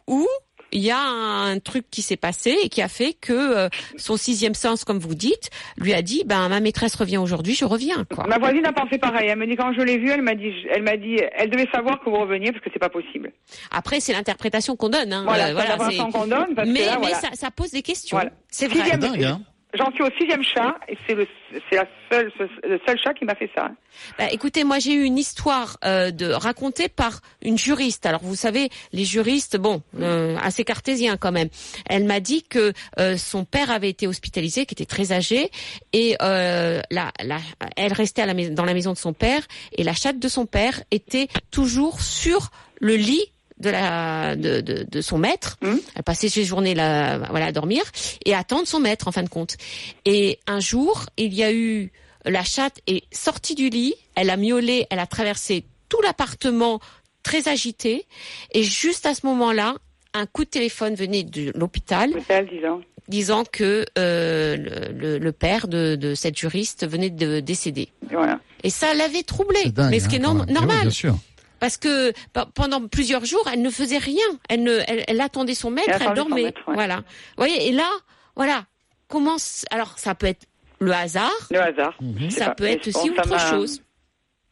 ou 0.07 0.27
il 0.74 0.82
y 0.82 0.90
a 0.90 0.98
un 1.00 1.58
truc 1.60 1.87
qui 1.90 2.02
s'est 2.02 2.16
passé 2.18 2.54
et 2.62 2.68
qui 2.68 2.82
a 2.82 2.88
fait 2.88 3.14
que 3.14 3.32
euh, 3.32 3.68
son 3.96 4.16
sixième 4.16 4.54
sens, 4.54 4.84
comme 4.84 4.98
vous 4.98 5.14
dites, 5.14 5.48
lui 5.78 5.94
a 5.94 6.02
dit 6.02 6.24
ben 6.26 6.48
ma 6.50 6.60
maîtresse 6.60 6.94
revient 6.96 7.16
aujourd'hui, 7.18 7.54
je 7.54 7.64
reviens 7.64 8.04
quoi. 8.14 8.26
Ma 8.26 8.38
voisine 8.38 8.66
a 8.66 8.72
pensé 8.72 8.98
pareil. 8.98 9.28
Elle 9.30 9.38
me 9.38 9.46
dit 9.46 9.56
quand 9.56 9.72
je 9.72 9.80
l'ai 9.80 9.96
vue, 9.98 10.10
elle 10.10 10.22
m'a 10.22 10.34
dit, 10.34 10.52
elle 10.70 10.82
m'a 10.82 10.96
dit, 10.96 11.16
elle 11.32 11.48
devait 11.48 11.68
savoir 11.72 12.00
que 12.00 12.10
vous 12.10 12.18
reveniez 12.18 12.52
parce 12.52 12.62
que 12.62 12.70
c'est 12.72 12.78
pas 12.78 12.90
possible. 12.90 13.32
Après 13.70 14.00
c'est 14.00 14.12
l'interprétation 14.12 14.76
qu'on 14.76 14.88
donne. 14.90 15.12
Hein. 15.12 15.22
Voilà, 15.24 15.48
Euh, 15.48 15.52
voilà, 15.54 15.78
c'est- 15.88 15.96
qu'on 15.96 16.26
donne 16.26 16.54
parce 16.54 16.68
mais 16.68 16.80
que 16.80 16.84
là, 16.87 16.92
mais 17.00 17.06
voilà. 17.08 17.16
ça, 17.20 17.28
ça 17.34 17.50
pose 17.50 17.70
des 17.70 17.82
questions. 17.82 18.16
Voilà. 18.16 18.30
C'est 18.50 18.66
vrai. 18.66 18.80
Sixième- 18.80 19.00
dingue, 19.00 19.24
hein 19.24 19.40
J'en 19.74 19.90
suis 19.92 20.02
au 20.02 20.10
sixième 20.18 20.42
chat 20.44 20.76
et 20.88 20.96
c'est 21.06 21.14
le, 21.14 21.26
c'est 21.68 21.76
la 21.76 21.87
seule, 22.10 22.32
le 22.62 22.80
seul 22.87 22.98
chat 22.98 23.12
qui 23.12 23.24
m'a 23.24 23.34
fait 23.34 23.50
ça. 23.56 23.70
Bah, 24.18 24.26
écoutez, 24.30 24.62
moi 24.62 24.78
j'ai 24.78 24.92
eu 24.94 25.02
une 25.02 25.18
histoire 25.18 25.78
euh, 25.84 26.12
de 26.12 26.26
racontée 26.30 26.88
par 26.88 27.20
une 27.42 27.58
juriste. 27.58 28.06
Alors 28.06 28.22
vous 28.22 28.37
savez, 28.37 28.68
les 28.92 29.04
juristes, 29.04 29.56
bon, 29.56 29.82
euh, 30.00 30.37
assez 30.40 30.64
cartésiens 30.64 31.16
quand 31.16 31.32
même. 31.32 31.48
Elle 31.90 32.04
m'a 32.04 32.20
dit 32.20 32.44
que 32.44 32.72
euh, 33.00 33.16
son 33.16 33.44
père 33.44 33.72
avait 33.72 33.90
été 33.90 34.06
hospitalisé, 34.06 34.64
qui 34.64 34.74
était 34.74 34.87
très 34.87 35.12
âgé, 35.12 35.50
et 35.92 36.16
euh, 36.22 36.80
la, 36.90 37.10
la, 37.22 37.38
elle 37.76 37.92
restait 37.92 38.22
à 38.22 38.26
la 38.26 38.34
dans 38.50 38.64
la 38.64 38.74
maison 38.74 38.92
de 38.92 38.98
son 38.98 39.12
père, 39.12 39.42
et 39.72 39.82
la 39.82 39.94
chatte 39.94 40.20
de 40.20 40.28
son 40.28 40.46
père 40.46 40.82
était 40.92 41.26
toujours 41.50 42.00
sur 42.00 42.50
le 42.80 42.94
lit 42.94 43.32
de 43.59 43.71
la 43.71 44.37
de, 44.37 44.61
de, 44.61 44.85
de 44.90 45.01
son 45.01 45.19
maître. 45.19 45.57
Elle 45.95 46.03
passait 46.03 46.29
ses 46.29 46.45
journées 46.45 46.75
là, 46.75 47.19
voilà, 47.31 47.47
à 47.47 47.53
dormir 47.53 47.83
et 48.25 48.35
à 48.35 48.38
attendre 48.38 48.67
son 48.67 48.81
maître 48.81 49.09
en 49.09 49.12
fin 49.12 49.23
de 49.23 49.29
compte. 49.29 49.57
Et 50.05 50.38
un 50.47 50.61
jour, 50.61 51.07
il 51.17 51.33
y 51.35 51.43
a 51.45 51.53
eu 51.53 51.93
la 52.27 52.43
chatte 52.43 52.81
est 52.87 53.05
sortie 53.14 53.55
du 53.55 53.69
lit, 53.69 53.95
elle 54.15 54.31
a 54.31 54.37
miaulé, 54.37 54.87
elle 54.90 54.98
a 54.98 55.07
traversé 55.07 55.65
tout 55.88 56.00
l'appartement 56.02 56.81
très 57.23 57.48
agitée, 57.48 58.07
et 58.52 58.63
juste 58.63 59.05
à 59.07 59.15
ce 59.15 59.27
moment-là, 59.27 59.75
un 60.15 60.27
coup 60.27 60.44
de 60.44 60.48
téléphone 60.50 60.94
venait 60.94 61.23
de 61.23 61.52
l'hôpital 61.55 62.11
C'était 62.19 62.35
à 62.35 62.42
10 62.42 62.65
ans. 62.67 62.81
disant 63.09 63.44
que 63.44 63.85
euh, 63.98 64.57
le, 64.92 65.19
le- 65.19 65.33
père 65.33 65.69
de, 65.69 65.96
de 65.96 66.15
cette 66.15 66.38
juriste 66.38 66.87
venait 66.88 67.11
de 67.11 67.40
décéder. 67.40 67.88
Et 68.11 68.15
voilà. 68.15 68.40
Et 68.63 68.71
ça 68.71 68.94
l'avait 68.94 69.23
troublé, 69.23 69.59
C'est 69.65 69.73
dingue. 69.75 69.90
mais 69.90 70.00
ce 70.00 70.09
qui 70.09 70.17
est 70.17 70.19
hein, 70.21 70.35
norm- 70.35 70.44
oui, 70.48 70.55
normal, 70.55 70.81
bien 70.83 70.90
sûr. 70.90 71.17
Parce 71.65 71.79
que 71.79 72.12
pe- 72.35 72.50
pendant 72.54 72.87
plusieurs 72.88 73.25
jours, 73.25 73.48
elle 73.50 73.62
ne 73.62 73.71
faisait 73.71 73.96
rien. 73.96 74.27
Elle 74.50 74.62
ne, 74.65 74.81
elle, 74.87 75.02
elle 75.08 75.21
attendait 75.23 75.54
son 75.54 75.71
maître, 75.71 75.88
Elle 75.98 76.12
dormait. 76.12 76.42
maître, 76.42 76.60
ouais. 76.69 76.75
Voilà. 76.75 76.96
Vous 76.96 77.02
voyez, 77.38 77.69
et 77.69 77.73
là, 77.73 77.88
voilà. 78.37 78.65
Comment 79.08 79.38
c- 79.38 79.67
alors 79.71 79.98
ça 79.98 80.15
peut 80.15 80.27
être 80.27 80.44
le 80.79 80.92
hasard, 80.92 81.31
Le 81.50 81.60
hasard. 81.62 81.94
Mhm. 82.02 82.29
Ça 82.31 82.46
pas. 82.48 82.54
peut 82.56 82.65
être 82.65 82.87
aussi 82.88 83.08
bon, 83.08 83.17
autre 83.17 83.40
chose. 83.40 83.79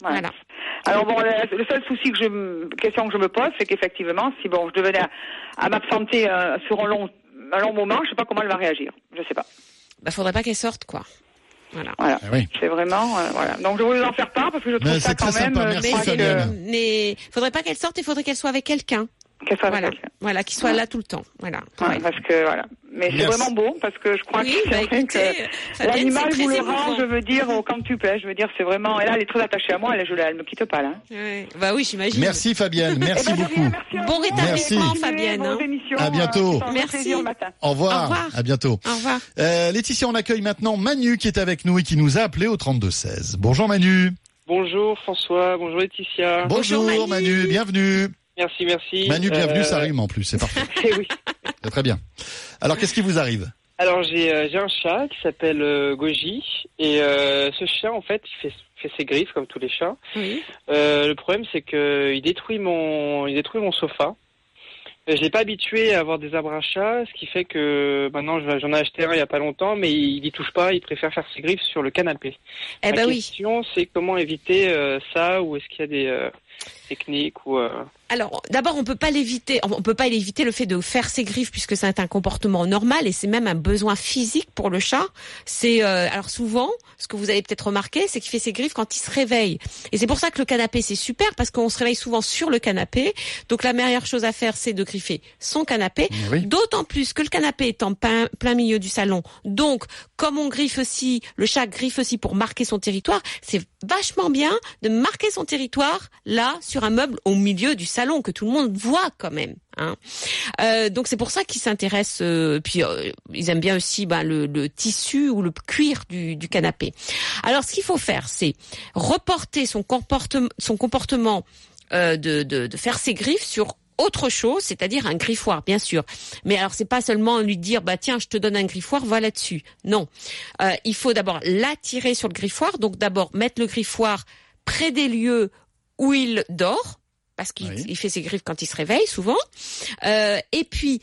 Ouais. 0.03 0.09
Voilà. 0.13 0.31
Alors 0.87 1.05
bon, 1.05 1.17
le, 1.21 1.65
seul 1.69 1.85
souci 1.87 2.11
que 2.13 2.17
je, 2.19 2.75
question 2.77 3.07
que 3.09 3.13
je 3.13 3.19
me 3.19 3.29
pose, 3.29 3.51
c'est 3.59 3.67
qu'effectivement, 3.67 4.33
si 4.41 4.49
bon, 4.49 4.71
je 4.75 4.81
devenais 4.81 5.01
à, 5.01 5.11
à 5.59 5.69
m'absenter 5.69 6.31
euh, 6.31 6.57
sur 6.67 6.81
un 6.83 6.87
long, 6.87 7.11
un 7.53 7.59
long 7.61 7.75
moment, 7.75 8.01
je 8.05 8.09
sais 8.09 8.17
pas 8.17 8.25
comment 8.25 8.41
elle 8.41 8.49
va 8.49 8.57
réagir. 8.57 8.91
Je 9.15 9.23
sais 9.29 9.35
pas. 9.35 9.45
Bah, 10.03 10.11
faudrait 10.11 10.33
pas 10.33 10.43
qu'elle 10.43 10.57
sorte, 10.57 10.85
quoi. 10.87 11.03
Voilà. 11.73 11.93
Voilà. 11.99 12.19
Ah 12.23 12.27
oui. 12.33 12.49
C'est 12.61 12.69
vraiment, 12.69 13.19
euh, 13.19 13.31
voilà. 13.33 13.55
Donc 13.57 13.79
je 13.79 13.83
voulais 13.83 14.01
vous 14.01 14.07
en 14.07 14.13
faire 14.13 14.31
part 14.33 14.51
parce 14.53 14.63
que 14.65 14.71
je 14.73 14.77
trouve 14.77 14.93
Mais 14.93 15.01
ça 15.01 15.15
quand 15.15 15.27
même. 15.33 15.55
sympa, 15.55 15.61
euh, 15.61 15.71
merci, 15.73 15.93
mais, 15.95 15.99
Fabienne. 16.05 16.39
que- 16.67 16.71
mais 16.71 17.17
faudrait 17.31 17.51
pas 17.51 17.63
qu'elle 17.63 17.77
sorte, 17.77 17.97
il 17.99 18.05
faudrait 18.05 18.23
qu'elle 18.25 18.37
soit 18.37 18.51
avec 18.51 18.65
quelqu'un. 18.65 19.07
Qu'elle 19.47 19.59
soit 19.59 19.69
avec 19.69 19.81
Voilà. 19.81 19.91
quelqu'un. 19.91 20.09
Voilà, 20.21 20.45
qu'il 20.45 20.57
soit 20.59 20.71
Ouais. 20.71 20.77
là 20.77 20.87
tout 20.87 20.99
le 20.99 21.05
temps. 21.05 21.25
Voilà. 21.41 21.59
Ouais, 21.81 21.99
parce 22.01 22.17
que 22.21 22.45
voilà. 22.45 22.65
Mais 22.95 23.11
c'est 23.11 23.25
vraiment 23.25 23.51
beau 23.53 23.77
parce 23.81 23.97
que 23.99 24.17
je 24.17 24.23
crois 24.25 24.43
Oui, 24.43 24.55
que 24.65 24.71
bah, 24.71 24.77
que 24.87 25.19
Fabienne, 25.19 25.49
l'animal 25.79 26.33
vous 26.35 26.49
le 26.49 26.61
rend, 26.61 26.97
je 26.99 27.05
veux 27.05 27.21
dire, 27.23 27.49
au 27.49 27.63
quintuple. 27.63 28.19
Je 28.23 28.27
veux 28.27 28.35
dire, 28.35 28.49
c'est 28.59 28.65
vraiment. 28.65 29.01
Et 29.01 29.07
là, 29.07 29.13
elle 29.17 29.23
est 29.23 29.27
très 29.29 29.41
attachée 29.41 29.73
à 29.73 29.79
moi. 29.79 29.95
Elle, 29.97 30.07
je, 30.07 30.15
la- 30.15 30.29
elle 30.29 30.37
me 30.37 30.43
quitte 30.45 30.65
pas 30.67 30.83
là. 30.83 30.93
Bah 31.59 31.73
oui, 31.75 31.85
j'imagine. 31.89 32.21
Merci 32.21 32.55
Fabienne, 32.55 32.99
merci 32.99 33.27
Eh 33.29 33.33
ben, 33.33 33.37
beaucoup. 33.45 33.61
rien, 33.61 33.71
merci 33.93 34.07
Bon 34.07 34.19
rétablissement, 34.19 34.81
Merci. 34.85 34.99
Fabienne, 35.01 35.43
hein. 35.47 35.55
Vos 35.55 35.61
émissions, 35.61 35.97
À 35.99 36.11
bientôt. 36.11 36.55
euh, 36.63 36.73
Merci. 36.73 37.15
Au 37.15 37.19
revoir. 37.19 37.59
Au 37.63 37.71
revoir. 37.71 38.29
À 38.35 38.43
bientôt. 38.43 38.79
Au 38.87 38.95
revoir. 38.95 39.19
Euh, 39.39 39.73
Laetitia, 39.73 40.07
on 40.09 40.15
accueille 40.15 40.43
maintenant 40.43 40.77
Manu 40.77 41.17
qui 41.17 41.29
est 41.29 41.39
avec 41.39 41.65
nous 41.65 41.79
et 41.79 41.83
qui 41.83 41.97
nous 41.97 42.19
a 42.19 42.23
appelé 42.23 42.47
au 42.47 42.57
32-16. 42.57 43.37
Bonjour 43.39 43.69
Manu. 43.69 44.11
Bonjour 44.47 44.99
François, 44.99 45.57
bonjour 45.57 45.79
Laetitia. 45.79 46.45
Bonjour, 46.47 46.83
Bonjour, 46.85 47.09
Manu. 47.09 47.31
Manu. 47.37 47.49
bienvenue. 47.49 48.09
Merci, 48.37 48.65
merci. 48.67 49.09
Manu, 49.09 49.31
bienvenue, 49.31 49.61
Euh, 49.61 49.65
ça 49.65 49.79
rime 49.79 50.01
en 50.01 50.09
plus, 50.09 50.25
c'est 50.25 50.39
parfait. 50.39 50.61
eh 50.85 50.95
oui. 50.99 51.07
C'est 51.63 51.71
très 51.71 51.83
bien. 51.83 51.99
Alors, 52.63 52.79
qu'est-ce 52.79 52.95
qui 52.95 53.01
vous 53.01 53.19
arrive 53.19 53.51
Alors 53.79 54.05
j'ai 54.05 54.33
euh, 54.33 54.49
j'ai 54.51 54.59
un 54.59 54.69
chat 54.69 55.09
qui 55.09 55.21
s'appelle 55.21 55.61
euh, 55.61 55.97
Goji 55.97 56.45
et 56.79 57.01
euh, 57.03 57.51
ce 57.59 57.67
chat 57.67 57.93
en 57.93 58.01
fait 58.01 58.23
il 58.25 58.41
fait, 58.41 58.55
fait 58.77 58.91
ses 58.97 59.05
griffes 59.05 59.33
comme 59.33 59.49
tous 59.49 59.59
les 59.59 59.69
chats. 59.69 59.97
Oui. 60.15 60.43
Euh, 60.71 61.09
le 61.09 61.15
problème 61.17 61.45
c'est 61.51 61.63
que 61.63 62.13
il 62.15 62.23
détruit 62.23 62.61
mon 62.61 63.27
il 63.27 63.35
détruit 63.35 63.61
mon 63.61 63.73
sofa. 63.73 64.15
Je 65.09 65.17
l'ai 65.17 65.31
pas 65.31 65.41
habitué 65.41 65.95
à 65.95 65.99
avoir 65.99 66.21
des 66.21 66.33
arbres 66.33 66.53
à 66.53 66.61
chat, 66.61 67.05
ce 67.07 67.13
qui 67.19 67.27
fait 67.27 67.45
que 67.45 68.09
maintenant 68.13 68.39
j'en 68.61 68.73
ai 68.73 68.79
acheté 68.79 69.05
un 69.05 69.13
il 69.13 69.19
y 69.19 69.21
a 69.21 69.27
pas 69.27 69.41
longtemps, 69.41 69.75
mais 69.75 69.91
il 69.91 70.25
y 70.25 70.31
touche 70.31 70.53
pas, 70.53 70.73
il 70.73 70.81
préfère 70.81 71.13
faire 71.13 71.27
ses 71.35 71.43
griffes 71.43 71.63
sur 71.63 71.83
le 71.83 71.91
canapé. 71.91 72.39
Eh 72.85 72.91
Ma 72.91 72.93
ben 72.93 73.07
oui. 73.09 73.17
question 73.17 73.65
c'est 73.75 73.87
comment 73.87 74.17
éviter 74.17 74.69
euh, 74.69 75.01
ça 75.13 75.43
ou 75.43 75.57
est-ce 75.57 75.67
qu'il 75.69 75.81
y 75.81 75.83
a 75.83 75.87
des 75.89 76.07
euh, 76.07 76.31
techniques 76.93 77.47
ou 77.47 77.59
euh, 77.59 77.71
Alors, 78.11 78.43
d'abord, 78.51 78.77
on 78.77 78.85
peut 78.85 78.97
pas 78.97 79.11
l'éviter. 79.11 79.61
On 79.63 79.81
peut 79.81 79.95
pas 79.95 80.09
l'éviter 80.09 80.45
le 80.45 80.53
fait 80.53 80.67
de 80.67 80.79
faire 80.81 81.09
ses 81.09 81.25
griffes 81.25 81.51
puisque 81.51 81.77
c'est 81.77 81.99
un 81.99 82.07
comportement 82.07 82.67
normal 82.67 83.07
et 83.07 83.13
c'est 83.13 83.27
même 83.27 83.47
un 83.47 83.55
besoin 83.55 83.97
physique 83.97 84.49
pour 84.55 84.69
le 84.69 84.79
chat. 84.79 85.07
C'est 85.47 85.83
euh, 85.83 86.09
alors 86.11 86.29
souvent, 86.29 86.71
ce 86.99 87.09
que 87.09 87.17
vous 87.17 87.31
avez 87.31 87.43
peut-être 87.43 87.67
remarqué, 87.69 88.07
c'est 88.09 88.21
qu'il 88.21 88.31
fait 88.31 88.39
ses 88.39 88.53
griffes 88.53 88.75
quand 88.75 88.95
il 88.95 88.99
se 88.99 89.11
réveille. 89.11 89.59
Et 89.91 89.99
c'est 89.99 90.07
pour 90.07 90.19
ça 90.19 90.31
que 90.31 90.39
le 90.39 90.45
canapé 90.45 90.83
c'est 90.83 90.95
super 90.95 91.35
parce 91.35 91.51
qu'on 91.51 91.71
se 91.71 91.79
réveille 91.79 91.95
souvent 91.95 92.21
sur 92.21 92.51
le 92.51 92.59
canapé. 92.59 93.15
Donc 93.49 93.63
la 93.63 93.73
meilleure 93.73 94.07
chose 94.07 94.25
à 94.25 94.33
faire, 94.33 94.57
c'est 94.57 94.75
de 94.75 94.85
griffer 94.85 95.23
son 95.39 95.65
canapé. 95.65 96.09
Oui. 96.31 96.43
D'autant 96.47 96.85
plus 96.85 97.13
que 97.13 97.23
le 97.23 97.29
canapé 97.29 97.69
est 97.69 97.83
en 97.83 97.95
plein, 97.95 98.27
plein 98.39 98.55
milieu 98.55 98.79
du 98.79 98.89
salon. 98.89 99.23
Donc, 99.45 99.85
comme 100.17 100.39
on 100.39 100.49
griffe 100.49 100.79
aussi, 100.79 101.23
le 101.37 101.47
chat 101.47 101.67
griffe 101.67 101.99
aussi 101.99 102.19
pour 102.19 102.35
marquer 102.35 102.65
son 102.65 102.79
territoire, 102.79 103.23
c'est 103.41 103.63
vachement 103.83 104.31
bien 104.31 104.53
de 104.83 104.89
marquer 104.89 105.31
son 105.31 105.45
territoire 105.45 106.11
là, 106.27 106.57
sur 106.61 106.82
un 106.85 106.91
meuble 106.91 107.19
au 107.25 107.35
milieu 107.35 107.75
du 107.75 107.87
salon, 107.87 108.23
que 108.23 108.31
tout 108.31 108.47
le 108.47 108.53
monde 108.53 108.77
voit 108.77 109.11
quand 109.19 109.31
même. 109.31 109.55
Hein. 109.77 109.97
Euh, 110.61 110.89
donc 110.89 111.09
c'est 111.09 111.17
pour 111.17 111.31
ça 111.31 111.45
qu'ils 111.45 111.61
s'intéressent, 111.61 112.21
euh, 112.23 112.61
puis 112.61 112.83
euh, 112.83 113.11
ils 113.33 113.51
aiment 113.51 113.61
bien 113.61 113.77
aussi 113.77 114.07
bah, 114.07 114.23
le, 114.23 114.69
tissu 114.69 115.29
ou 115.29 115.43
le 115.43 115.51
cuir 115.67 116.03
du, 116.09 116.37
canapé. 116.49 116.93
Alors 117.43 117.65
ce 117.65 117.73
qu'il 117.73 117.83
faut 117.83 117.97
faire, 117.97 118.29
c'est 118.29 118.55
reporter 118.95 119.67
son 119.67 119.83
comportement, 119.83 120.49
son 120.59 120.77
comportement 120.77 121.45
de, 121.91 122.17
de, 122.17 122.77
faire 122.77 122.99
ses 122.99 123.13
griffes 123.13 123.45
sur 123.45 123.77
autre 123.99 124.31
chose, 124.31 124.63
c'est-à-dire 124.63 125.07
un 125.07 125.15
griffoir, 125.15 125.63
bien 125.63 125.79
sûr. 125.79 126.05
Mais 126.47 126.57
alors, 126.57 126.73
c'est 126.73 126.87
pas 126.87 127.03
seulement 127.03 127.41
lui 127.41 127.59
dire, 127.59 127.83
bah 127.83 127.99
tiens, 127.99 128.19
je 128.19 128.29
te 128.29 128.39
donne 128.39 128.57
un 128.57 128.65
griffoir, 128.65 129.05
va 129.05 129.21
là-dessus. 129.21 129.63
Non, 129.85 130.09
il 130.85 130.95
faut 130.95 131.13
d'abord 131.13 131.41
l'attirer 131.45 132.15
sur 132.15 132.29
le 132.29 132.33
griffoir. 132.33 132.79
Donc 132.79 132.97
d'abord 132.97 133.31
mettre 133.35 133.61
le 133.61 133.67
griffoir 133.67 134.25
près 134.65 134.91
des 134.91 135.09
lieux 135.09 135.51
où 135.99 136.13
il 136.13 136.45
dort, 136.49 137.01
parce 137.37 137.53
qu'il 137.53 137.69
Oui. 137.69 137.95
fait 137.97 138.09
ses 138.09 138.23
griffes 138.23 138.43
quand 138.45 138.63
il 138.63 138.67
se 138.67 138.77
réveille 138.77 139.07
souvent. 139.07 139.39
Euh, 140.05 140.39
et 140.53 140.65
puis 140.65 141.01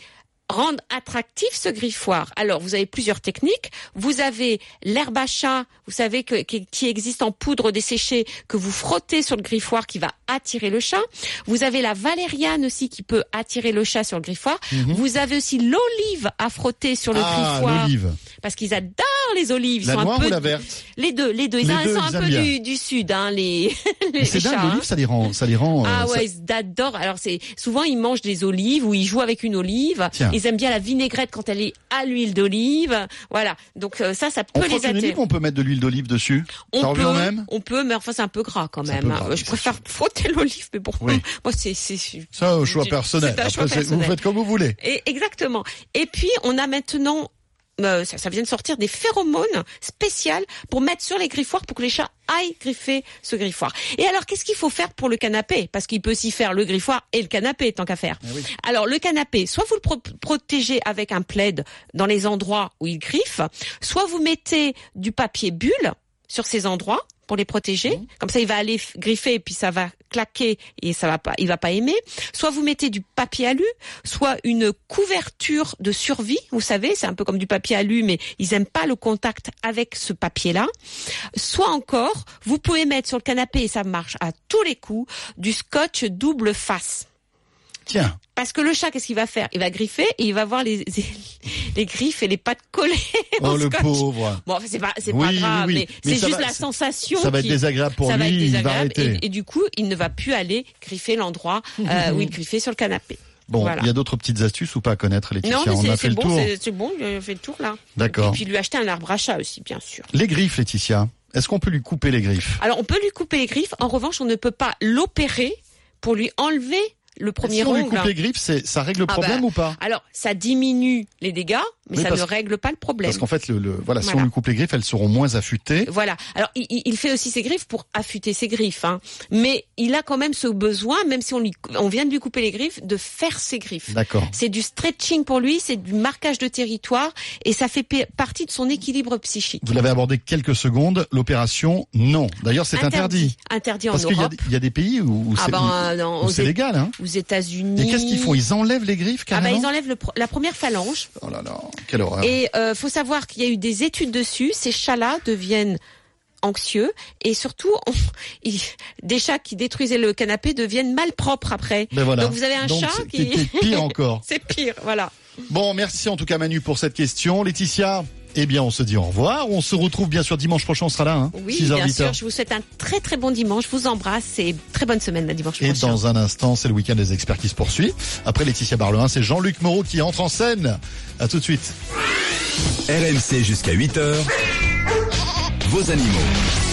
rendre 0.52 0.80
attractif 0.90 1.50
ce 1.54 1.70
griffoir. 1.70 2.32
Alors, 2.36 2.60
vous 2.60 2.74
avez 2.74 2.88
plusieurs 2.88 3.22
techniques. 3.22 3.70
Vous 3.94 4.20
avez 4.20 4.60
l'herbe 4.82 5.16
à 5.20 5.28
chat, 5.28 5.66
vous 5.86 5.92
savez 5.92 6.24
que, 6.24 6.42
qui, 6.42 6.66
qui 6.66 6.88
existe 6.88 7.22
en 7.22 7.32
poudre 7.32 7.70
desséchée 7.72 8.26
que 8.48 8.58
vous 8.58 8.72
frottez 8.72 9.22
sur 9.22 9.36
le 9.36 9.44
griffoir 9.44 9.86
qui 9.86 10.00
va 10.00 10.10
attirer 10.26 10.72
le 10.72 10.80
chat. 10.80 11.02
Vous 11.46 11.64
avez 11.64 11.84
la 11.84 11.94
valériane 11.94 12.66
aussi 12.66 12.90
qui 12.90 13.04
peut 13.04 13.24
attirer 13.32 13.72
le 13.72 13.84
chat 13.84 14.04
sur 14.04 14.18
le 14.18 14.24
griffoir. 14.24 14.60
Mhm. 14.72 14.94
Vous 14.94 15.18
avez 15.18 15.38
aussi 15.38 15.60
l'olive 15.60 16.32
à 16.40 16.50
frotter 16.50 16.96
sur 16.96 17.14
le 17.14 17.22
Ah, 17.24 17.60
griffoir 17.60 17.88
parce 18.42 18.56
qu'ils 18.56 18.74
adorent 18.74 19.06
les 19.36 19.52
olives. 19.52 19.88
La 19.88 19.94
sont 19.94 20.02
noire 20.02 20.18
un 20.18 20.20
peu 20.20 20.28
ou 20.28 20.30
la 20.30 20.40
verte 20.40 20.86
les 20.98 21.14
deux, 21.14 21.32
les 21.32 21.48
deux. 21.48 21.60
Ils, 21.60 21.68
Les 21.68 21.74
ils 21.74 21.84
deux, 21.86 21.96
sont 21.96 22.02
ils 22.10 22.16
un 22.18 22.20
peu 22.22 22.28
du, 22.28 22.60
du 22.60 22.76
sud, 22.76 23.12
hein, 23.12 23.32
les, 23.32 23.74
C'est 24.26 24.44
dingue, 24.44 24.58
l'olive, 24.64 24.84
ça 24.84 24.96
les 24.96 25.06
rend, 25.06 25.32
ça 25.32 25.46
les 25.46 25.56
rend. 25.56 25.86
euh, 25.86 25.90
Ah 25.90 26.06
ça- 26.06 26.12
ouais, 26.14 26.26
ils 26.26 26.52
adorent. 26.54 26.96
Alors 26.98 27.16
c'est 27.20 27.40
souvent 27.58 27.84
ils 27.84 27.98
mangent 27.98 28.22
des 28.22 28.44
olives 28.44 28.86
ou 28.86 28.94
ils 28.94 29.06
jouent 29.06 29.22
avec 29.22 29.44
une 29.44 29.56
olive. 29.56 30.10
Tiens. 30.12 30.30
Ils 30.34 30.46
aiment 30.46 30.58
bien 30.58 30.70
la 30.70 30.80
vinaigrette 30.80 31.30
quand 31.32 31.48
elle 31.48 31.62
est 31.62 31.74
à 31.90 32.06
l'huile 32.06 32.34
d'olive. 32.34 33.08
Voilà. 33.32 33.56
Donc 33.78 34.02
euh, 34.02 34.14
ça, 34.14 34.30
ça 34.30 34.44
peut 34.44 34.60
les 34.68 34.86
attirer. 34.86 35.14
on 35.18 35.28
peut 35.28 35.40
mettre 35.40 35.56
de 35.56 35.62
l'huile 35.62 35.80
d'olive 35.80 36.08
dessus? 36.08 36.44
Ça 36.74 36.90
On 36.90 36.94
peut, 36.94 37.14
même? 37.14 37.46
on 37.48 37.62
peut, 37.62 37.84
mais 37.84 37.96
enfin 37.96 38.12
c'est 38.14 38.22
un 38.22 38.28
peu 38.28 38.44
gras 38.44 38.68
quand 38.70 38.86
même. 38.86 39.10
hein. 39.12 39.20
gras, 39.26 39.36
je 39.36 39.46
préfère 39.46 39.76
frotter 39.86 40.30
l'olive, 40.30 40.68
mais 40.74 40.80
bon, 40.80 40.92
Oui. 41.02 41.14
moi 41.46 41.54
c'est 41.56 41.74
c'est 41.74 41.98
Ça, 42.32 42.58
au 42.58 42.66
choix 42.66 42.84
personnel. 42.86 43.34
choix 43.38 43.50
c'est- 43.50 43.62
vous 43.62 43.68
personnel. 43.76 44.06
faites 44.06 44.22
comme 44.22 44.36
vous 44.36 44.44
voulez. 44.46 44.76
Et 44.84 45.02
exactement. 45.06 45.64
Et 45.94 46.06
puis 46.08 46.30
on 46.44 46.58
a 46.58 46.68
maintenant 46.68 47.30
euh, 47.86 48.06
ça, 48.06 48.18
ça 48.18 48.30
vient 48.30 48.42
de 48.42 48.48
sortir 48.48 48.78
des 48.78 48.88
phéromones 48.88 49.64
spéciales 49.82 50.46
pour 50.70 50.82
mettre 50.82 51.04
sur 51.04 51.18
les 51.18 51.28
griffoirs 51.28 51.66
pour 51.66 51.76
que 51.76 51.82
les 51.82 51.90
chats 51.90 52.12
aillent 52.28 52.56
griffer 52.60 53.04
ce 53.22 53.36
griffoir. 53.36 53.74
Et 53.98 54.06
alors 54.06 54.26
qu'est-ce 54.26 54.46
qu'il 54.46 54.56
faut 54.56 54.70
faire 54.70 54.94
pour 54.94 55.10
le 55.10 55.18
canapé? 55.18 55.68
Parce 55.72 55.88
qu'il 55.88 56.02
peut 56.02 56.14
s'y 56.14 56.32
faire 56.32 56.54
le 56.54 56.66
griffoir 56.66 57.08
et 57.12 57.22
le 57.22 57.28
canapé 57.28 57.72
tant 57.74 57.86
qu'à 57.86 57.96
faire. 57.96 58.20
Oui. 58.36 58.44
Alors 58.64 58.86
le 58.86 59.00
canapé, 59.00 59.46
soit 59.48 59.66
vous 59.68 59.76
le 59.76 59.82
pro- 59.82 60.02
protégez 60.22 60.80
avec 60.86 61.12
un 61.12 61.22
plaid 61.22 61.64
dans 61.94 62.06
les 62.06 62.28
endroits 62.28 62.72
où 62.80 62.88
il 62.88 63.00
griffe, 63.00 63.42
soit 63.82 64.06
vous 64.06 64.20
mettez 64.20 64.76
du 64.96 65.12
papier 65.12 65.52
bulle 65.52 65.94
sur 66.28 66.46
ces 66.46 66.68
endroits 66.68 67.06
pour 67.30 67.38
les 67.38 67.46
protéger. 67.46 67.96
Mmh. 67.96 68.08
Comme 68.18 68.30
ça, 68.30 68.40
il 68.40 68.48
va 68.48 68.56
aller 68.56 68.82
griffer 68.98 69.36
et 69.36 69.40
puis 69.40 69.54
ça 69.54 69.70
va 69.70 69.92
claquer 70.10 70.58
et 70.82 70.94
ça 70.94 71.06
va 71.06 71.20
pas, 71.20 71.36
il 71.38 71.48
va 71.48 71.58
pas 71.58 71.70
aimer. 71.70 71.94
Soit 72.34 72.50
vous 72.50 72.64
mettez 72.64 72.90
du 72.90 73.02
papier 73.02 73.46
alu, 73.46 73.64
soit 74.04 74.38
une 74.44 74.74
couverture 74.88 75.76
de 75.80 75.92
survie. 75.92 76.40
Vous 76.50 76.60
savez, 76.60 76.96
c'est 76.96 77.06
un 77.06 77.14
peu 77.14 77.24
comme 77.24 77.38
du 77.38 77.46
papier 77.46 77.76
alu, 77.76 78.02
mais 78.02 78.18
ils 78.40 78.56
aiment 78.56 78.66
pas 78.66 78.88
le 78.88 78.96
contact 78.96 79.52
avec 79.62 79.94
ce 79.94 80.12
papier-là. 80.12 80.66
Soit 81.38 81.70
encore, 81.70 82.26
vous 82.46 82.58
pouvez 82.58 82.88
mettre 82.88 83.08
sur 83.08 83.20
le 83.20 83.24
canapé 83.24 83.62
et 83.62 83.68
ça 83.68 83.84
marche 83.84 84.18
à 84.22 84.32
tous 84.48 84.64
les 84.64 84.76
coups 84.76 85.14
du 85.38 85.54
scotch 85.54 86.06
double 86.06 86.56
face. 86.56 87.09
Tiens, 87.90 88.18
Parce 88.36 88.54
que 88.54 88.62
le 88.62 88.72
chat, 88.74 88.92
qu'est-ce 88.92 89.08
qu'il 89.08 89.16
va 89.16 89.26
faire? 89.28 89.48
Il 89.52 89.60
va 89.60 89.70
griffer 89.72 90.06
et 90.20 90.24
il 90.26 90.34
va 90.34 90.46
voir 90.46 90.64
les, 90.64 90.86
les 91.76 91.86
griffes 91.86 92.22
et 92.24 92.28
les 92.28 92.38
pattes 92.38 92.60
collées 92.72 92.94
oh 93.42 93.58
le 93.58 93.66
scotch. 93.66 93.82
pauvre. 93.82 94.42
Bon, 94.46 94.60
c'est 94.66 94.80
pas, 94.80 94.94
c'est 94.98 95.12
Oui, 95.12 95.26
pas 95.26 95.34
grave, 95.34 95.68
oui. 95.68 95.74
mais, 95.74 95.88
Mais 96.06 96.14
c'est 96.16 96.28
juste 96.28 96.40
va- 96.40 96.46
la 96.48 96.54
sensation. 96.54 97.20
Ça 97.20 97.30
va 97.32 97.40
être 97.40 97.48
désagréable 97.48 97.96
pour 97.96 98.10
ça 98.12 98.18
va 98.18 98.30
lui, 98.30 98.46
être 98.54 98.58
il 98.58 98.64
va 98.64 98.86
et, 98.86 99.26
et 99.26 99.30
du 99.30 99.44
coup, 99.44 99.64
il 99.78 99.88
ne 99.88 99.96
va 99.96 100.10
plus 100.10 100.34
aller 100.34 100.66
griffer 100.82 101.16
l'endroit 101.16 101.62
euh, 101.80 102.12
où 102.14 102.22
il 102.22 102.30
griffait 102.30 102.60
sur 102.60 102.72
le 102.72 102.76
canapé. 102.76 103.18
Bon, 103.48 103.62
Voilà. 103.62 103.82
il 103.82 103.88
y 103.88 103.90
a 103.90 103.94
d'autres 103.94 104.16
petites 104.16 104.42
astuces 104.42 104.76
ou 104.76 104.82
pas 104.82 104.92
à 104.92 104.96
connaître, 104.96 105.34
Laetitia? 105.34 105.58
Non, 105.58 105.64
mais 105.66 105.72
On 105.74 105.82
c'est- 105.82 105.90
a 105.90 105.92
fait 105.94 105.98
c'est 106.04 106.10
le 106.10 106.14
bon, 106.16 106.22
tour. 106.22 106.40
c'est 106.62 106.72
bon, 106.72 106.92
a 107.02 107.22
fait 107.22 107.34
le 107.34 107.40
tour 107.40 107.56
là. 107.60 107.76
D'accord. 107.98 108.30
Et 108.30 108.32
puis 108.38 108.46
lui 108.46 108.56
acheter 108.58 108.78
un 108.78 108.88
arbre 108.88 109.10
à 109.10 109.18
chat 109.18 109.38
aussi, 109.40 109.62
bien 109.62 109.80
sûr. 109.80 110.06
Les 110.14 110.28
griffes, 110.28 110.58
Laetitia. 110.60 111.08
Est-ce 111.34 111.48
qu'on 111.48 111.58
peut 111.60 111.72
lui 111.72 111.82
couper 111.82 112.12
les 112.12 112.22
griffes? 112.22 112.58
Alors, 112.62 112.78
on 112.80 112.84
peut 112.84 113.00
lui 113.02 113.10
couper 113.10 113.38
les 113.40 113.46
griffes. 113.48 113.74
En 113.80 113.88
revanche, 113.88 114.22
on 114.22 114.26
ne 114.26 114.36
peut 114.36 114.52
pas 114.52 114.76
l'opérer 114.82 115.54
pour 116.02 116.16
lui 116.16 116.32
enlever 116.38 116.82
le 117.20 117.32
premier 117.32 117.58
Si 117.58 117.64
on 117.66 117.74
lui 117.74 117.82
ongle. 117.84 117.98
coupe 117.98 118.06
les 118.08 118.14
griffes, 118.14 118.38
c'est- 118.38 118.66
ça 118.66 118.84
règle 118.84 119.00
le 119.02 119.06
Ah 119.10 119.14
problème 119.14 119.42
bah, 119.42 119.48
ou 119.48 119.52
pas? 119.52 119.76
Alors, 119.82 120.04
ça 120.14 120.34
diminue 120.34 121.06
les 121.22 121.32
dégâts, 121.32 121.58
mais 121.90 122.02
ça 122.04 122.12
ne 122.12 122.22
règle 122.22 122.58
pas 122.58 122.70
le 122.72 122.76
problème. 122.78 123.10
Parce 123.10 123.18
qu'en 123.18 123.28
fait, 123.28 123.48
le, 123.48 123.58
le- 123.60 123.80
voilà, 123.86 124.02
si 124.02 124.14
on 124.16 124.22
lui 124.24 124.30
coupe 124.30 124.48
les 124.48 124.56
griffes, 124.56 124.74
elles 124.74 124.84
seront 124.84 125.08
moins 125.08 125.36
affûtées. 125.36 125.86
Voilà. 125.90 126.16
Alors, 126.36 126.50
il, 126.56 126.66
il- 126.86 126.98
fait 126.98 127.14
aussi 127.14 127.32
ses 127.32 127.42
griffes 127.44 127.66
pour 127.66 127.86
affûter 127.94 128.34
ses 128.34 128.48
griffes, 128.50 128.84
hein. 128.84 129.00
mais 129.32 129.66
il 129.78 129.96
a 129.96 130.02
quand 130.04 130.18
même 130.18 130.34
ce 130.34 130.48
besoin, 130.48 130.98
même 131.08 131.22
si 131.22 131.34
on 131.34 131.40
lui, 131.40 131.52
on 131.78 131.88
vient 131.88 132.06
de 132.06 132.10
lui 132.12 132.20
couper 132.20 132.42
les 132.42 132.52
griffes, 132.52 132.84
de 132.84 132.98
faire 132.98 133.40
ses 133.40 133.60
griffes. 133.60 133.94
D'accord. 133.94 134.28
C'est 134.34 134.50
du 134.50 134.62
stretching 134.62 135.24
pour 135.24 135.40
lui, 135.40 135.60
c'est 135.62 135.78
du 135.78 135.94
marquage 135.94 136.38
de 136.40 136.48
territoire, 136.50 137.12
et 137.46 137.54
ça 137.54 137.68
fait 137.70 137.84
pa- 137.84 138.06
partie 138.18 138.46
de 138.46 138.52
son 138.52 138.70
équilibre 138.70 139.18
psychique. 139.18 139.62
Vous 139.66 139.74
l'avez 139.74 139.90
abordé 139.90 140.18
quelques 140.18 140.56
secondes. 140.56 141.08
L'opération, 141.12 141.88
non. 141.94 142.28
D'ailleurs, 142.44 142.66
c'est 142.66 142.84
interdit. 142.84 143.38
Interdit 143.50 143.90
en 143.90 143.94
Parce 143.94 144.06
qu'il 144.06 144.16
y, 144.16 144.20
a- 144.20 144.24
Europe. 144.24 144.34
il 144.48 144.52
y 144.52 144.56
a 144.56 144.60
des 144.60 144.72
pays 144.72 145.00
où, 145.02 145.32
où 145.32 145.36
Ah 145.38 145.44
c'est 145.46 145.52
ben, 145.52 145.70
euh, 146.00 146.04
aux 146.06 146.30
légal. 146.42 146.76
Hein. 146.76 146.92
Aux 147.02 147.06
États-Unis. 147.06 147.82
Et 147.82 147.90
qu'est-ce 147.90 148.06
qu'ils 148.06 148.20
font? 148.20 148.34
Ils 148.34 148.54
enlèvent 148.54 148.84
les 148.84 148.98
griffes 148.98 149.24
Ah 149.30 149.36
bah, 149.36 149.42
carrément? 149.42 149.60
ils 149.62 149.66
enlèvent 149.66 149.88
le 149.88 149.98
la 150.18 150.28
première 150.28 150.56
phalange. 150.56 151.10
Oh 151.22 151.30
là 151.30 151.42
là, 151.42 151.60
quelle 151.88 152.02
horreur. 152.02 152.24
Et 152.24 152.50
euh, 152.56 152.76
faut 152.76 152.90
savoir 152.90 153.28
qu'il 153.28 153.44
y 153.44 153.46
a 153.46 153.50
eu 153.50 153.58
des 153.58 153.84
études 153.84 154.12
dessus. 154.12 154.52
Ces 154.54 154.72
chats-là 154.72 155.18
deviennent 155.26 155.78
anxieux 156.42 156.92
et 157.24 157.34
surtout 157.34 157.74
on- 157.88 158.50
des 159.04 159.20
chats 159.20 159.40
qui 159.40 159.56
détruisaient 159.56 159.98
le 159.98 160.14
canapé 160.14 160.54
deviennent 160.54 160.94
malpropres 160.94 161.52
après. 161.54 161.88
Ben 161.92 162.04
voilà. 162.04 162.24
Donc 162.24 162.32
vous 162.34 162.44
avez 162.44 162.56
un 162.56 162.66
Donc, 162.68 162.82
chat 162.82 163.04
qui 163.12 163.32
c'est 163.36 163.60
pire 163.60 163.84
encore. 163.84 164.22
c'est 164.26 164.44
pire, 164.44 164.76
voilà. 164.84 165.12
Bon, 165.50 165.74
merci 165.74 166.10
en 166.10 166.16
tout 166.18 166.26
cas 166.26 166.38
Manu 166.38 166.62
pour 166.62 166.78
cette 166.78 166.94
question. 166.94 167.44
Laetitia, 167.44 168.04
eh 168.36 168.46
bien 168.46 168.62
on 168.64 168.72
se 168.72 168.84
dit 168.84 168.98
au 168.98 169.04
revoir. 169.04 169.50
On 169.50 169.62
se 169.62 169.76
retrouve 169.76 170.10
bien 170.10 170.24
sûr 170.24 170.38
dimanche 170.38 170.64
prochain, 170.64 170.86
on 170.86 170.90
sera 170.90 171.04
là. 171.06 171.16
Hein, 171.16 171.32
Oui, 171.46 171.58
6h, 171.62 171.76
bien 171.76 171.86
8h. 171.88 171.94
sûr. 171.96 172.14
Je 172.14 172.26
vous 172.26 172.32
souhaite 172.32 172.52
un 172.52 172.62
très 172.78 173.00
très 173.00 173.18
bon 173.18 173.32
dimanche. 173.32 173.66
Je 173.72 173.76
vous 173.78 173.88
embrasse 173.88 174.40
et 174.40 174.56
très 174.74 174.86
bonne 174.86 175.00
semaine 175.00 175.28
la 175.28 175.34
dimanche 175.34 175.62
Et 175.62 175.68
prochain. 175.70 175.88
dans 175.88 176.08
un 176.08 176.16
instant, 176.16 176.56
c'est 176.56 176.68
le 176.68 176.74
week-end 176.74 176.96
des 176.96 177.14
experts 177.14 177.38
qui 177.38 177.50
se 177.50 177.56
poursuit. 177.56 177.94
Après 178.26 178.46
Laetitia 178.46 178.78
Barlerin, 178.78 179.08
c'est 179.08 179.24
Jean-Luc 179.24 179.62
Moreau 179.62 179.84
qui 179.84 180.02
entre 180.02 180.22
en 180.22 180.30
scène. 180.30 180.78
À 181.20 181.28
tout 181.28 181.40
de 181.40 181.44
suite. 181.44 181.74
RMC 182.88 183.44
jusqu'à 183.44 183.74
8h. 183.74 184.14
Vos 185.70 185.92
animaux. 185.92 186.69